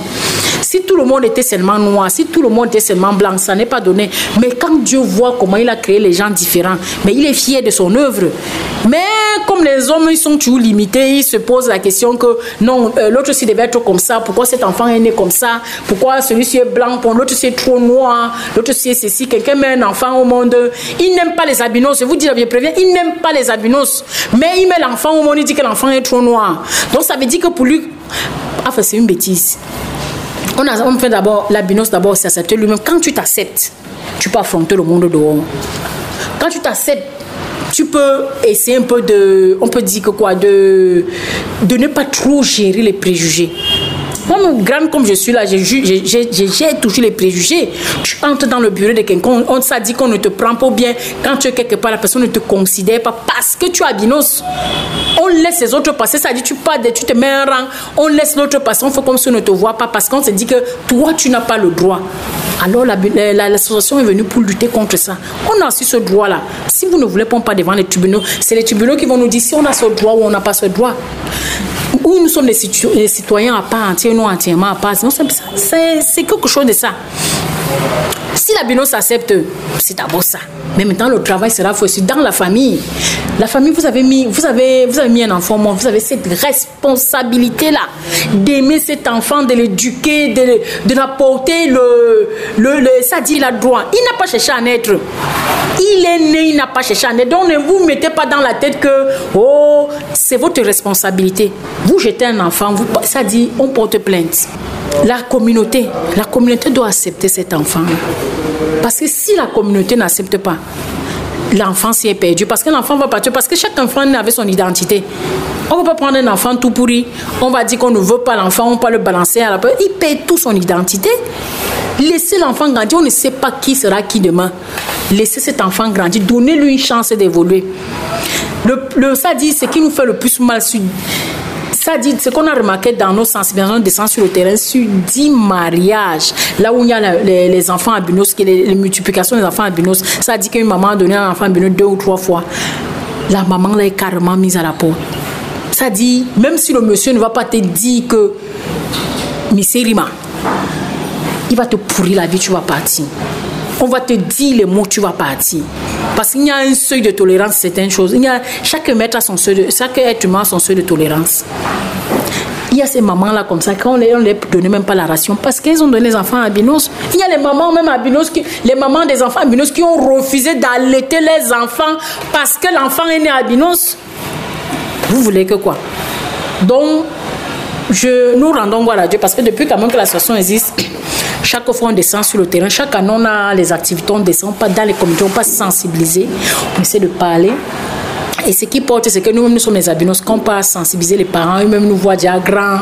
Si 0.62 0.82
tout 0.84 0.95
le 0.95 1.04
monde 1.04 1.26
était 1.26 1.41
seulement 1.41 1.80
noir, 1.80 2.12
si 2.12 2.26
tout 2.26 2.43
le 2.43 2.50
monde 2.50 2.67
était 2.67 2.80
seulement 2.80 2.99
blanc, 3.14 3.38
ça 3.38 3.56
n'est 3.56 3.66
pas 3.66 3.82
donné. 3.82 4.10
Mais 4.40 4.50
quand 4.50 4.84
Dieu 4.84 5.00
voit 5.00 5.38
comment 5.40 5.58
il 5.58 5.70
a 5.70 5.76
créé 5.76 6.00
les 6.00 6.14
gens 6.14 6.30
différents, 6.30 6.78
mais 7.06 7.14
il 7.14 7.26
est 7.26 7.34
fier 7.34 7.62
de 7.62 7.70
son 7.70 7.94
œuvre. 7.96 8.28
Mais 8.88 8.98
comme 9.48 9.64
les 9.64 9.90
hommes, 9.90 10.08
ils 10.10 10.18
sont 10.18 10.38
toujours 10.38 10.60
limités, 10.60 11.18
ils 11.18 11.24
se 11.24 11.38
posent 11.38 11.68
la 11.68 11.80
question 11.80 12.16
que 12.16 12.38
non, 12.62 12.94
euh, 12.98 13.10
l'autre 13.10 13.34
ci 13.34 13.46
devait 13.46 13.64
être 13.64 13.84
comme 13.84 14.00
ça, 14.00 14.22
pourquoi 14.22 14.46
cet 14.46 14.64
enfant 14.64 14.88
est 14.88 15.00
né 15.00 15.12
comme 15.12 15.32
ça, 15.32 15.62
pourquoi 15.88 16.22
celui-ci 16.22 16.58
est 16.58 16.74
blanc, 16.74 16.98
pour 17.00 17.14
l'autre 17.14 17.34
c'est 17.34 17.52
trop 17.52 17.80
noir, 17.80 18.36
l'autre 18.56 18.72
c'est 18.74 18.94
ceci, 18.94 19.28
quelqu'un 19.28 19.56
met 19.56 19.74
un 19.74 19.84
enfant 19.84 20.18
au 20.20 20.24
monde, 20.24 20.56
il 21.00 21.16
n'aime 21.16 21.36
pas 21.36 21.46
les 21.46 21.62
albinos, 21.62 22.00
je 22.00 22.06
vous 22.06 22.16
dis, 22.16 22.28
je 22.28 22.46
préviens, 22.46 22.72
il 22.78 22.94
n'aime 22.94 23.16
pas 23.22 23.34
les 23.34 23.50
albinos, 23.50 24.04
mais 24.38 24.62
il 24.62 24.68
met 24.68 24.80
l'enfant 24.80 25.12
au 25.12 25.24
monde, 25.24 25.36
il 25.38 25.44
dit 25.44 25.56
que 25.56 25.62
l'enfant 25.62 25.90
est 25.90 26.02
trop 26.02 26.22
noir. 26.22 26.64
Donc 26.94 27.04
ça 27.04 27.18
veut 27.18 27.26
dire 27.26 27.42
que 27.42 27.48
pour 27.48 27.66
lui, 27.66 27.90
enfin 28.66 28.82
c'est 28.82 28.98
une 28.98 29.08
bêtise. 29.08 29.58
On, 30.62 30.67
a, 30.67 30.82
on 30.86 31.00
fait 31.00 31.08
d'abord, 31.08 31.48
l'albinos 31.50 31.89
d'abord 31.89 32.17
s'accepter 32.17 32.58
lui-même. 32.58 32.80
Quand 32.84 33.00
tu 33.00 33.13
t'acceptes, 33.13 33.72
tu 34.19 34.28
peux 34.28 34.39
affronter 34.39 34.76
le 34.76 34.84
monde 34.84 35.10
dehors. 35.10 35.38
Quand 36.38 36.50
tu 36.50 36.60
t'acceptes, 36.60 37.08
tu 37.72 37.86
peux 37.86 38.26
essayer 38.45 38.76
un 38.76 38.82
peu 38.82 39.02
de, 39.02 39.58
on 39.62 39.69
peut 39.69 39.82
dire 39.82 40.02
que 40.02 40.10
quoi, 40.10 40.36
de, 40.36 41.06
de 41.62 41.78
ne 41.78 41.88
pas 41.88 42.04
trop 42.04 42.43
gérer 42.43 42.82
les 42.82 42.91
préjugés. 42.91 43.52
Moi, 44.30 44.38
grande 44.60 44.92
comme 44.92 45.08
je 45.08 45.13
suis 45.15 45.32
là, 45.32 45.44
j'ai 45.46 45.62
toujours 46.80 47.04
les 47.04 47.10
préjugés. 47.12 47.70
Tu 48.04 48.15
entres 48.24 48.48
dans 48.48 48.60
le 48.60 48.70
bureau 48.70 48.94
de 48.94 49.02
quelqu'un, 49.02 49.44
on 49.48 49.60
t'a 49.60 49.80
dit 49.80 49.94
qu'on 49.94 50.08
ne 50.08 50.18
te 50.18 50.28
prend 50.28 50.56
pas 50.56 50.70
bien. 50.70 50.94
Quand 51.24 51.38
tu 51.38 51.48
es 51.48 51.52
quelque 51.52 51.76
part, 51.76 51.89
la 51.89 51.98
personne 51.98 52.22
ne 52.22 52.28
te 52.28 52.38
considère 52.38 53.02
pas 53.02 53.24
parce 53.26 53.56
que 53.56 53.65
tu 53.72 53.84
as 53.84 53.92
binos. 53.94 54.44
On 55.20 55.28
laisse 55.28 55.60
les 55.62 55.74
autres 55.74 55.94
passer, 55.96 56.20
ça 56.20 56.32
dit 56.32 56.44
tu 56.44 56.54
pas, 56.54 56.78
tu 56.78 57.06
te 57.06 57.13
mets 57.13 57.28
un 57.28 57.46
rang, 57.46 57.68
on 57.98 58.08
laisse 58.08 58.36
l'autre 58.36 58.60
passer, 58.60 58.86
on 58.86 58.92
fait 58.92 59.04
comme 59.04 59.18
si 59.18 59.30
on 59.30 59.32
ne 59.32 59.39
te 59.39 59.52
voit 59.52 59.78
pas 59.78 59.88
parce 59.88 60.08
qu'on 60.08 60.22
se 60.22 60.30
dit 60.30 60.46
que 60.46 60.63
toi, 60.88 61.13
tu 61.15 61.30
n'as 61.32 61.42
pas 61.42 61.58
le 61.58 61.72
droit. 61.72 62.00
Alors 62.63 62.86
l'association 62.86 64.00
est 64.00 64.04
venue 64.04 64.26
pour 64.26 64.44
lutter 64.44 64.68
contre 64.68 64.98
ça. 64.98 65.18
On 65.48 65.63
a 65.63 65.68
aussi 65.68 65.86
ce 65.86 65.98
droit-là. 65.98 66.42
Si 66.68 66.86
vous 66.86 66.98
ne 67.00 67.06
voulez 67.06 67.26
pas 67.26 67.56
devant 67.56 67.74
les 67.74 67.86
tribunaux, 67.86 68.22
c'est 68.39 68.56
les 68.56 68.63
tribunaux 68.63 68.96
qui 68.96 69.06
vont 69.06 69.18
nous 69.18 69.28
dire 69.28 69.42
si 69.42 69.56
on 69.56 69.65
a 69.65 69.74
ce 69.74 69.86
droit 69.86 70.13
ou 70.13 70.26
on 70.26 70.30
n'a 70.30 70.42
pas 70.42 70.54
ce 70.54 70.68
droit 70.68 70.94
où 72.04 72.19
nous 72.21 72.28
sommes 72.28 72.45
des, 72.47 72.54
citoyens 73.08 73.56
à 73.56 73.62
part 73.62 73.89
entière, 73.89 74.13
nous 74.13 74.23
entièrement 74.23 74.67
à 74.67 74.75
part. 74.75 74.95
C'est 74.95 76.23
quelque 76.23 76.47
chose 76.47 76.65
de 76.65 76.73
ça. 76.73 76.89
Si 78.36 78.54
la 78.54 78.63
BINO 78.63 78.86
s'accepte, 78.86 79.34
c'est 79.80 79.97
d'abord 79.97 80.23
ça. 80.23 80.39
Mais 80.78 80.86
maintenant, 80.86 81.10
le 81.10 81.21
travail 81.21 81.52
sera 81.52 81.73
aussi 81.82 82.02
dans 82.04 82.15
la 82.19 82.32
famille. 82.32 82.80
La 83.39 83.47
famille, 83.47 83.71
vous 83.71 83.86
avez 83.86 84.04
mis, 84.04 84.25
vous 84.25 84.45
avez, 84.45 84.86
vous 84.86 84.99
avez 84.99 85.10
mis 85.10 85.23
un 85.23 85.32
enfant, 85.32 85.58
vous 85.58 85.88
avez 85.88 85.99
cette 85.99 86.25
responsabilité-là 86.25 87.82
d'aimer 88.34 88.80
cet 88.80 89.08
enfant, 89.08 89.43
de 89.43 89.54
l'éduquer, 89.54 90.30
de, 90.30 90.88
de 90.88 90.95
l'apporter 90.95 91.67
le, 91.67 92.30
le, 92.58 92.88
ça 93.02 93.21
dit, 93.21 93.36
il 93.38 93.43
a 93.43 93.52
droit. 93.52 93.86
Il 93.93 93.99
n'a 94.12 94.17
pas 94.17 94.25
cherché 94.25 94.52
à 94.52 94.62
naître. 94.62 94.91
Il 95.80 96.06
est 96.06 96.32
né, 96.32 96.49
il 96.49 96.56
n'a 96.56 96.67
pas 96.67 96.82
cherché 96.82 97.08
à 97.08 97.13
naître. 97.13 97.30
Donc 97.30 97.47
ne 97.49 97.58
vous 97.58 97.86
mettez 97.86 98.10
pas 98.10 98.25
dans 98.25 98.39
la 98.39 98.54
tête 98.54 98.80
que, 98.80 99.08
oh, 99.36 99.89
c'est 100.13 100.38
votre 100.38 100.62
responsabilité. 100.62 101.52
Vous 101.86 102.00
jetez 102.00 102.26
un 102.26 102.39
enfant, 102.39 102.76
ça 103.04 103.24
dit, 103.24 103.50
on 103.60 103.70
porte 103.70 103.98
plainte. 104.00 104.48
La 105.06 105.22
communauté, 105.22 105.88
la 106.18 106.26
communauté 106.26 106.70
doit 106.70 106.88
accepter 106.88 107.28
cet 107.28 107.54
enfant. 107.54 107.82
Parce 108.82 109.00
que 109.00 109.08
si 109.08 109.36
la 109.36 109.48
communauté 109.48 109.96
n'accepte 109.96 110.38
pas, 110.38 110.58
l'enfant 111.58 111.94
s'y 111.94 112.08
est 112.08 112.15
perdu. 112.15 112.46
Parce 112.46 112.63
que 112.63 112.70
l'enfant 112.70 112.98
va 112.98 113.08
partir. 113.08 113.32
Parce 113.32 113.48
que 113.48 113.56
chaque 113.56 113.78
enfant 113.80 114.02
avait 114.13 114.32
son 114.32 114.48
identité. 114.48 115.04
On 115.72 115.82
ne 115.82 115.86
va 115.86 115.92
pas 115.92 115.96
prendre 115.96 116.18
un 116.18 116.28
enfant 116.28 116.56
tout 116.56 116.72
pourri. 116.72 117.06
On 117.42 117.52
va 117.52 117.63
dire 117.63 117.78
qu'on 117.80 117.92
ne 117.92 118.00
veut 118.00 118.20
pas 118.20 118.36
l'enfant, 118.36 118.68
on 118.72 118.76
va 118.78 118.89
le 118.89 118.98
balancer 118.98 119.42
à 119.42 119.52
la 119.52 119.58
peur. 119.60 119.72
Il 119.80 119.92
perd 119.92 120.26
tout 120.26 120.38
son 120.38 120.56
identité. 120.56 121.10
Laissez 122.00 122.39
l'enfant 122.39 122.70
grandir. 122.72 122.98
On 122.98 123.04
ne 123.04 123.10
sait 123.10 123.32
pas 123.32 123.52
qui 123.52 123.76
sera 123.76 124.02
qui 124.02 124.20
demain. 124.20 124.52
Laissez 125.12 125.39
cet 125.39 125.62
enfant 125.62 125.89
grandir. 125.89 126.24
Donnez-lui 126.24 126.74
une 126.74 126.80
chance 126.80 127.10
d'évoluer. 127.10 127.63
Le, 128.96 129.15
ça 129.15 129.34
dit, 129.34 129.54
ce 129.54 129.65
qui 129.65 129.80
nous 129.80 129.89
fait 129.89 130.06
le 130.06 130.18
plus 130.18 130.39
mal, 130.39 130.62
dit, 131.97 132.15
ce 132.19 132.30
qu'on 132.30 132.47
a 132.47 132.54
remarqué 132.54 132.93
dans 132.93 133.13
nos 133.13 133.25
sensibilisations 133.25 133.80
descend 133.80 134.08
sur 134.08 134.23
le 134.23 134.30
terrain, 134.30 134.56
sur 134.56 134.86
10 134.86 135.30
mariages, 135.32 136.34
là 136.60 136.73
où 136.73 136.84
il 136.84 136.89
y 136.89 136.93
a 136.93 137.15
les, 137.23 137.71
enfants 137.71 137.93
albinos, 137.93 138.36
les, 138.38 138.65
les 138.65 138.75
multiplications 138.75 139.36
des 139.36 139.43
enfants 139.43 139.63
albinos, 139.63 140.04
ça 140.21 140.38
dit 140.38 140.49
qu'une 140.49 140.67
maman 140.67 140.89
a 140.89 140.95
donné 140.95 141.15
un 141.15 141.32
enfant 141.32 141.45
albinos 141.45 141.71
deux 141.71 141.86
ou 141.86 141.95
trois 141.95 142.17
fois. 142.17 142.43
La 143.30 143.43
maman 143.43 143.75
l'a 143.75 143.89
carrément 143.91 144.36
mise 144.36 144.58
à 144.58 144.63
la 144.63 144.71
porte. 144.71 144.97
Ça 145.71 145.89
dit, 145.89 146.25
même 146.38 146.58
si 146.58 146.73
le 146.73 146.82
monsieur 146.82 147.13
ne 147.13 147.19
va 147.19 147.30
pas 147.30 147.45
te 147.45 147.58
dire 147.58 148.04
que 148.08 148.34
Misérima, 149.54 150.08
il 151.49 151.56
va 151.56 151.65
te 151.65 151.75
pourrir 151.75 152.17
la 152.17 152.28
vie, 152.28 152.38
tu 152.38 152.52
vas 152.52 152.60
partir. 152.60 153.06
On 153.82 153.86
va 153.88 154.02
te 154.02 154.13
dire 154.13 154.58
les 154.58 154.65
mots, 154.65 154.86
tu 154.86 155.00
vas 155.00 155.13
partir. 155.13 155.62
Parce 156.15 156.32
qu'il 156.32 156.46
y 156.46 156.52
a 156.52 156.58
un 156.58 156.74
seuil 156.74 157.02
de 157.02 157.12
tolérance, 157.12 157.56
certaines 157.56 157.89
choses. 157.89 158.12
Il 158.13 158.22
y 158.22 158.28
a, 158.28 158.42
chaque 158.62 158.89
maître 158.89 159.18
a 159.18 159.22
son 159.22 159.38
seuil 159.38 159.56
de, 159.56 159.72
chaque 159.72 159.98
être 159.98 160.26
humain 160.26 160.42
a 160.42 160.46
son 160.46 160.60
seuil 160.60 160.76
de 160.76 160.82
tolérance. 160.82 161.45
Il 162.72 162.78
y 162.78 162.82
a 162.82 162.86
ces 162.86 163.01
mamans-là 163.01 163.45
comme 163.45 163.62
ça, 163.62 163.76
quand 163.76 163.93
on 163.93 163.97
ne 163.97 164.06
leur 164.06 164.36
donne 164.51 164.68
même 164.68 164.84
pas 164.84 164.95
la 164.95 165.06
ration, 165.06 165.36
parce 165.36 165.62
qu'ils 165.62 165.82
ont 165.82 165.88
donné 165.88 166.10
les 166.10 166.16
enfants 166.16 166.41
à 166.41 166.49
Binos. 166.49 166.91
Il 167.14 167.20
y 167.20 167.24
a 167.24 167.30
les 167.30 167.41
mamans 167.41 167.72
même 167.72 167.88
à 167.88 167.97
Binos, 167.97 168.30
qui, 168.30 168.43
les 168.66 168.76
mamans 168.76 169.06
des 169.06 169.24
enfants 169.24 169.39
à 169.39 169.45
Binos 169.45 169.72
qui 169.72 169.82
ont 169.82 169.95
refusé 169.95 170.56
d'allaiter 170.56 171.20
les 171.22 171.51
enfants 171.53 171.97
parce 172.34 172.58
que 172.58 172.68
l'enfant 172.74 173.08
est 173.08 173.20
né 173.20 173.30
à 173.30 173.43
Binos. 173.43 173.97
Vous 175.10 175.22
voulez 175.22 175.45
que 175.45 175.56
quoi? 175.56 175.78
Donc, 176.64 177.06
je, 177.92 178.36
nous 178.36 178.52
rendons 178.52 178.84
gloire 178.84 179.00
à 179.00 179.08
Dieu 179.08 179.20
parce 179.20 179.34
que 179.34 179.42
depuis 179.42 179.68
quand 179.68 179.78
même 179.78 179.92
que 179.92 179.98
l'association 179.98 180.36
existe, 180.36 180.74
chaque 181.44 181.72
fois 181.72 181.90
on 181.90 181.94
descend 181.94 182.24
sur 182.24 182.38
le 182.38 182.46
terrain, 182.46 182.70
chaque 182.70 182.94
année 182.96 183.10
on 183.12 183.26
a 183.26 183.54
les 183.54 183.72
activités, 183.72 184.12
on 184.12 184.20
descend 184.20 184.56
pas 184.56 184.70
dans 184.70 184.84
les 184.84 184.94
communautés, 184.94 185.24
on 185.24 185.30
pas 185.30 185.44
sensibiliser, 185.44 186.28
on 186.78 186.82
essaie 186.82 187.00
de 187.00 187.08
parler. 187.08 187.52
Et 188.48 188.54
ce 188.54 188.66
qui 188.66 188.80
porte, 188.82 189.10
c'est 189.10 189.22
que 189.22 189.30
nous-mêmes, 189.32 189.54
nous 189.54 189.60
sommes 189.60 189.76
les 189.76 189.90
albinos, 189.90 190.22
qu'on 190.22 190.40
pas 190.40 190.64
sensibiliser 190.64 191.18
les 191.18 191.26
parents, 191.26 191.62
eux-mêmes 191.62 191.86
nous 191.86 191.98
voient 191.98 192.16
déjà 192.16 192.40
grands, 192.40 192.80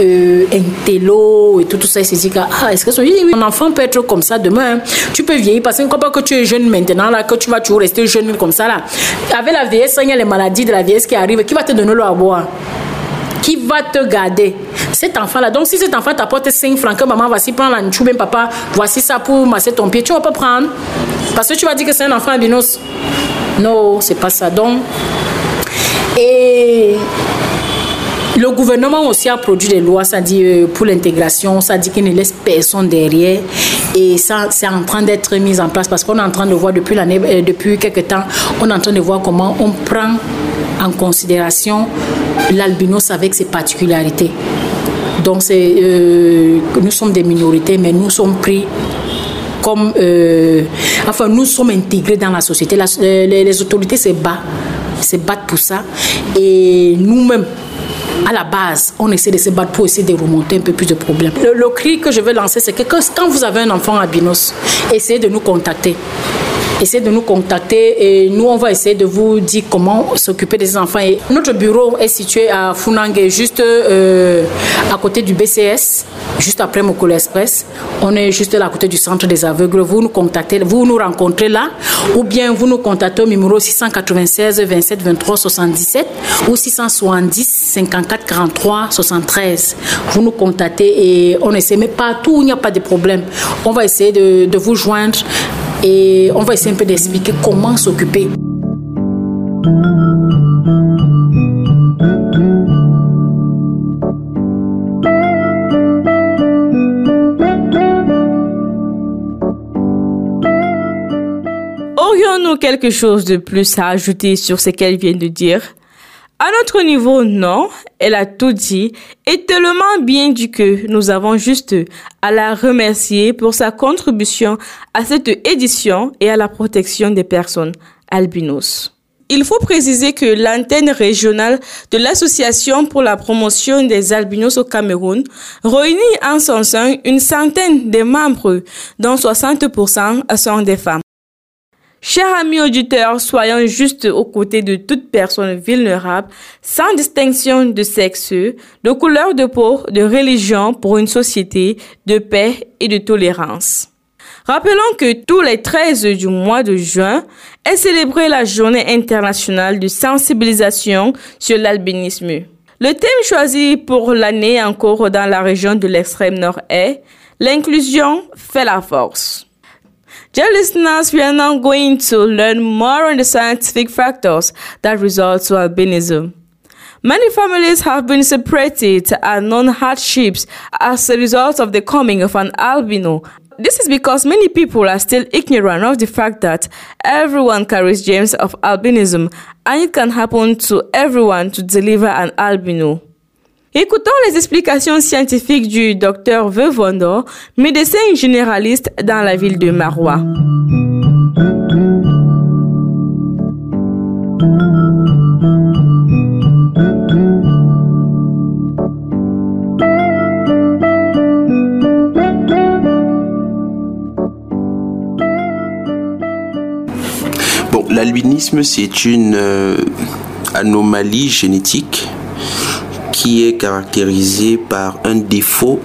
euh, 0.00 0.44
intello 0.52 1.60
et 1.60 1.64
tout, 1.64 1.76
tout 1.76 1.86
ça, 1.86 2.00
ils 2.00 2.06
se 2.06 2.16
disent, 2.16 2.32
ah, 2.36 2.72
est-ce 2.72 2.84
que 2.84 2.90
son 2.90 3.02
mon 3.32 3.42
enfant 3.42 3.70
peut 3.70 3.82
être 3.82 4.00
comme 4.02 4.22
ça 4.22 4.38
demain? 4.38 4.80
Tu 5.12 5.22
peux 5.22 5.36
vieillir 5.36 5.62
parce 5.62 5.78
qu'on 5.78 5.88
pas 5.88 6.10
que 6.10 6.20
tu 6.20 6.34
es 6.34 6.44
jeune 6.44 6.68
maintenant, 6.68 7.08
là, 7.08 7.22
que 7.22 7.34
tu 7.36 7.50
vas 7.50 7.60
toujours 7.60 7.80
rester 7.80 8.06
jeune 8.06 8.36
comme 8.36 8.52
ça, 8.52 8.66
là. 8.66 8.82
Avec 9.38 9.54
la 9.54 9.64
vieillesse, 9.64 9.98
il 10.02 10.08
y 10.08 10.12
a 10.12 10.16
les 10.16 10.24
maladies 10.24 10.64
de 10.64 10.72
la 10.72 10.82
vieillesse 10.82 11.06
qui 11.06 11.14
arrivent, 11.14 11.44
qui 11.44 11.54
va 11.54 11.62
te 11.62 11.72
donner 11.72 11.94
l'eau 11.94 12.04
à 12.04 12.12
boire 12.12 12.48
qui 13.42 13.56
va 13.56 13.82
te 13.82 14.04
garder 14.06 14.54
Cet 14.92 15.16
enfant-là. 15.16 15.50
Donc, 15.50 15.66
si 15.66 15.78
cet 15.78 15.94
enfant 15.94 16.14
t'apporte 16.14 16.50
5 16.50 16.76
francs, 16.76 16.96
que 16.96 17.04
maman, 17.04 17.28
voici, 17.28 17.52
prends 17.52 17.68
la 17.68 17.90
chou, 17.90 18.04
même 18.04 18.16
papa, 18.16 18.48
voici 18.72 19.00
ça 19.00 19.18
pour 19.18 19.46
masser 19.46 19.72
ton 19.72 19.88
pied, 19.88 20.02
tu 20.02 20.12
vas 20.12 20.20
pas 20.20 20.32
prendre. 20.32 20.68
Parce 21.34 21.48
que 21.48 21.54
tu 21.54 21.66
vas 21.66 21.74
dire 21.74 21.86
que 21.86 21.92
c'est 21.92 22.04
un 22.04 22.12
enfant 22.12 22.32
albinos. 22.32 22.78
Non, 23.60 24.00
c'est 24.00 24.14
pas 24.14 24.30
ça. 24.30 24.50
Donc, 24.50 24.80
et 26.18 26.96
le 28.38 28.50
gouvernement 28.50 29.06
aussi 29.06 29.28
a 29.28 29.36
produit 29.36 29.68
des 29.68 29.80
lois, 29.80 30.04
ça 30.04 30.20
dit 30.20 30.42
euh, 30.44 30.66
pour 30.66 30.86
l'intégration, 30.86 31.60
ça 31.60 31.78
dit 31.78 31.90
qu'il 31.90 32.04
ne 32.04 32.12
laisse 32.12 32.32
personne 32.32 32.88
derrière. 32.88 33.40
Et 33.94 34.18
ça, 34.18 34.48
c'est 34.50 34.68
en 34.68 34.82
train 34.82 35.02
d'être 35.02 35.34
mis 35.36 35.58
en 35.60 35.68
place 35.68 35.88
parce 35.88 36.04
qu'on 36.04 36.18
est 36.18 36.22
en 36.22 36.30
train 36.30 36.46
de 36.46 36.54
voir 36.54 36.72
depuis 36.72 36.94
l'année, 36.94 37.20
euh, 37.24 37.42
depuis 37.42 37.78
quelques 37.78 38.08
temps, 38.08 38.24
on 38.60 38.68
est 38.68 38.72
en 38.72 38.78
train 38.78 38.92
de 38.92 39.00
voir 39.00 39.20
comment 39.22 39.56
on 39.58 39.70
prend 39.70 40.16
en 40.82 40.90
considération 40.90 41.86
l'albinos 42.52 43.10
avec 43.10 43.34
ses 43.34 43.46
particularités. 43.46 44.30
Donc, 45.24 45.42
euh, 45.50 46.58
nous 46.80 46.90
sommes 46.90 47.12
des 47.12 47.24
minorités, 47.24 47.78
mais 47.78 47.92
nous 47.92 48.10
sommes 48.10 48.36
pris 48.36 48.64
comme. 49.62 49.92
Euh, 49.98 50.62
enfin, 51.08 51.28
nous 51.28 51.44
sommes 51.44 51.70
intégrés 51.70 52.16
dans 52.16 52.30
la 52.30 52.40
société. 52.40 52.78
les, 53.00 53.26
les, 53.44 53.62
autorités 53.62 53.96
se 53.96 54.10
battent, 54.10 54.40
se 55.00 55.16
battent 55.16 55.46
pour 55.48 55.58
ça. 55.58 55.82
Et 56.38 56.96
nous-mêmes, 56.98 57.44
à 58.28 58.32
la 58.32 58.44
base, 58.44 58.94
on 58.98 59.10
essaie 59.10 59.32
de 59.32 59.38
se 59.38 59.50
battre 59.50 59.72
pour 59.72 59.86
essayer 59.86 60.06
de 60.06 60.14
remonter 60.20 60.58
un 60.58 60.60
peu 60.60 60.72
plus 60.72 60.86
de 60.86 60.94
problèmes. 60.94 61.32
Le, 61.42 61.54
le 61.54 61.68
cri 61.70 61.98
que 61.98 62.12
je 62.12 62.20
veux 62.20 62.32
lancer, 62.32 62.60
c'est 62.60 62.72
que 62.72 62.84
quand 62.84 63.28
vous 63.28 63.42
avez 63.42 63.60
un 63.60 63.70
enfant 63.70 63.98
albinos, 63.98 64.54
essayez 64.92 65.18
de 65.18 65.28
nous 65.28 65.40
contacter 65.40 65.96
essayez 66.80 67.02
de 67.02 67.10
nous 67.10 67.22
contacter 67.22 68.24
et 68.24 68.30
nous, 68.30 68.44
on 68.44 68.56
va 68.56 68.70
essayer 68.70 68.94
de 68.94 69.04
vous 69.04 69.40
dire 69.40 69.64
comment 69.70 70.16
s'occuper 70.16 70.58
des 70.58 70.76
enfants. 70.76 71.00
Notre 71.30 71.52
bureau 71.52 71.96
est 71.98 72.08
situé 72.08 72.50
à 72.50 72.74
Funangue, 72.74 73.28
juste 73.28 73.60
euh, 73.60 74.44
à 74.92 74.96
côté 74.98 75.22
du 75.22 75.34
BCS, 75.34 76.04
juste 76.38 76.60
après 76.60 76.82
Mokolo 76.82 77.14
Express. 77.14 77.66
On 78.02 78.14
est 78.14 78.30
juste 78.30 78.54
là 78.54 78.66
à 78.66 78.68
côté 78.68 78.88
du 78.88 78.96
centre 78.96 79.26
des 79.26 79.44
aveugles. 79.44 79.80
Vous 79.80 80.02
nous 80.02 80.08
contactez, 80.08 80.58
vous 80.58 80.84
nous 80.86 80.96
rencontrez 80.96 81.48
là, 81.48 81.70
ou 82.14 82.24
bien 82.24 82.52
vous 82.52 82.66
nous 82.66 82.78
contactez 82.78 83.22
au 83.22 83.26
numéro 83.26 83.58
696 83.58 84.60
27 84.60 85.02
23 85.02 85.36
77 85.36 86.06
ou 86.48 86.56
670 86.56 87.44
54 87.44 88.26
43 88.26 88.88
73. 88.90 89.76
Vous 90.10 90.22
nous 90.22 90.30
contactez 90.30 91.30
et 91.30 91.38
on 91.40 91.52
essaie, 91.54 91.76
mais 91.76 91.88
partout 91.88 92.38
où 92.38 92.42
il 92.42 92.46
n'y 92.46 92.52
a 92.52 92.56
pas 92.56 92.70
de 92.70 92.80
problème, 92.80 93.22
on 93.64 93.72
va 93.72 93.84
essayer 93.84 94.12
de 94.12 94.58
vous 94.58 94.74
joindre 94.74 95.18
et 95.82 96.30
on 96.34 96.42
va 96.42 96.54
essayer 96.54 96.72
un 96.72 96.78
peu 96.78 96.84
d'expliquer 96.84 97.32
comment 97.42 97.76
s'occuper. 97.76 98.28
Aurions-nous 111.96 112.56
quelque 112.58 112.90
chose 112.90 113.24
de 113.24 113.36
plus 113.36 113.78
à 113.78 113.88
ajouter 113.88 114.36
sur 114.36 114.60
ce 114.60 114.70
qu'elle 114.70 114.96
vient 114.96 115.12
de 115.12 115.28
dire? 115.28 115.75
À 116.38 116.46
notre 116.60 116.82
niveau, 116.82 117.24
non, 117.24 117.70
elle 117.98 118.14
a 118.14 118.26
tout 118.26 118.52
dit 118.52 118.92
et 119.26 119.46
tellement 119.46 120.02
bien 120.02 120.28
dit 120.28 120.50
que 120.50 120.86
nous 120.86 121.08
avons 121.08 121.38
juste 121.38 121.74
à 122.20 122.30
la 122.30 122.54
remercier 122.54 123.32
pour 123.32 123.54
sa 123.54 123.70
contribution 123.70 124.58
à 124.92 125.04
cette 125.04 125.28
édition 125.48 126.12
et 126.20 126.28
à 126.28 126.36
la 126.36 126.48
protection 126.48 127.10
des 127.10 127.24
personnes 127.24 127.72
albinos. 128.10 128.92
Il 129.28 129.44
faut 129.44 129.58
préciser 129.58 130.12
que 130.12 130.26
l'antenne 130.26 130.90
régionale 130.90 131.58
de 131.90 131.98
l'Association 131.98 132.84
pour 132.84 133.02
la 133.02 133.16
promotion 133.16 133.82
des 133.84 134.12
albinos 134.12 134.58
au 134.58 134.64
Cameroun 134.64 135.24
réunit 135.64 136.00
en 136.22 136.38
son 136.38 136.62
sein 136.62 136.96
une 137.04 137.18
centaine 137.18 137.90
de 137.90 138.02
membres, 138.02 138.62
dont 138.98 139.16
60% 139.16 140.36
sont 140.36 140.62
des 140.62 140.76
femmes. 140.76 141.00
Chers 142.08 142.36
amis 142.36 142.60
auditeurs, 142.60 143.20
soyons 143.20 143.66
juste 143.66 144.04
aux 144.04 144.24
côtés 144.24 144.62
de 144.62 144.76
toute 144.76 145.10
personne 145.10 145.56
vulnérable, 145.56 146.28
sans 146.62 146.94
distinction 146.94 147.64
de 147.64 147.82
sexe, 147.82 148.32
de 148.32 148.92
couleur 148.92 149.34
de 149.34 149.46
peau, 149.46 149.80
de 149.90 150.02
religion, 150.02 150.72
pour 150.72 150.98
une 150.98 151.08
société 151.08 151.78
de 152.06 152.18
paix 152.18 152.68
et 152.78 152.86
de 152.86 152.98
tolérance. 152.98 153.88
Rappelons 154.44 154.94
que 154.96 155.24
tous 155.24 155.40
les 155.40 155.60
13 155.60 156.04
du 156.16 156.28
mois 156.28 156.62
de 156.62 156.76
juin 156.76 157.24
est 157.68 157.76
célébrée 157.76 158.28
la 158.28 158.44
journée 158.44 158.86
internationale 158.86 159.80
de 159.80 159.88
sensibilisation 159.88 161.12
sur 161.40 161.58
l'albinisme. 161.58 162.28
Le 162.78 162.92
thème 162.92 163.24
choisi 163.24 163.76
pour 163.76 164.14
l'année 164.14 164.62
encore 164.62 165.10
dans 165.10 165.28
la 165.28 165.42
région 165.42 165.74
de 165.74 165.88
l'extrême 165.88 166.38
nord 166.38 166.60
est 166.70 167.02
L'inclusion 167.40 168.22
fait 168.36 168.64
la 168.64 168.80
force. 168.80 169.45
Dear 170.36 170.52
listeners, 170.52 171.14
we 171.14 171.22
are 171.22 171.32
now 171.32 171.56
going 171.56 171.96
to 171.96 172.18
learn 172.18 172.60
more 172.60 173.06
on 173.06 173.16
the 173.16 173.24
scientific 173.24 173.88
factors 173.88 174.52
that 174.82 175.00
result 175.00 175.40
to 175.44 175.54
albinism. 175.54 176.34
Many 177.02 177.30
families 177.30 177.80
have 177.80 178.06
been 178.06 178.22
separated 178.22 179.10
and 179.22 179.48
known 179.48 179.68
hardships 179.68 180.46
as 180.78 181.08
a 181.08 181.16
result 181.16 181.58
of 181.58 181.72
the 181.72 181.80
coming 181.80 182.20
of 182.20 182.36
an 182.36 182.50
albino. 182.58 183.22
This 183.58 183.80
is 183.80 183.88
because 183.88 184.26
many 184.26 184.48
people 184.48 184.86
are 184.86 184.98
still 184.98 185.24
ignorant 185.32 185.84
of 185.84 185.96
the 185.96 186.06
fact 186.06 186.42
that 186.42 186.68
everyone 187.02 187.64
carries 187.64 188.04
genes 188.04 188.34
of 188.34 188.54
albinism 188.60 189.32
and 189.64 189.82
it 189.84 189.94
can 189.94 190.10
happen 190.10 190.56
to 190.56 190.86
everyone 190.92 191.50
to 191.52 191.62
deliver 191.62 192.08
an 192.08 192.30
albino. 192.36 193.00
Écoutons 193.78 194.10
les 194.26 194.38
explications 194.38 195.02
scientifiques 195.02 195.68
du 195.68 195.94
docteur 195.96 196.48
Vevondo, 196.48 197.26
médecin 197.58 197.98
généraliste 198.14 198.90
dans 199.04 199.22
la 199.22 199.36
ville 199.36 199.58
de 199.58 199.70
Marois. 199.70 200.16
Bon, 217.70 217.84
l'albinisme, 217.90 218.62
c'est 218.62 219.04
une 219.04 219.34
euh, 219.34 219.76
anomalie 220.54 221.28
génétique 221.28 222.08
qui 223.16 223.46
est 223.46 223.54
caractérisé 223.54 224.58
par 224.58 224.98
un 225.04 225.14
défaut 225.14 225.80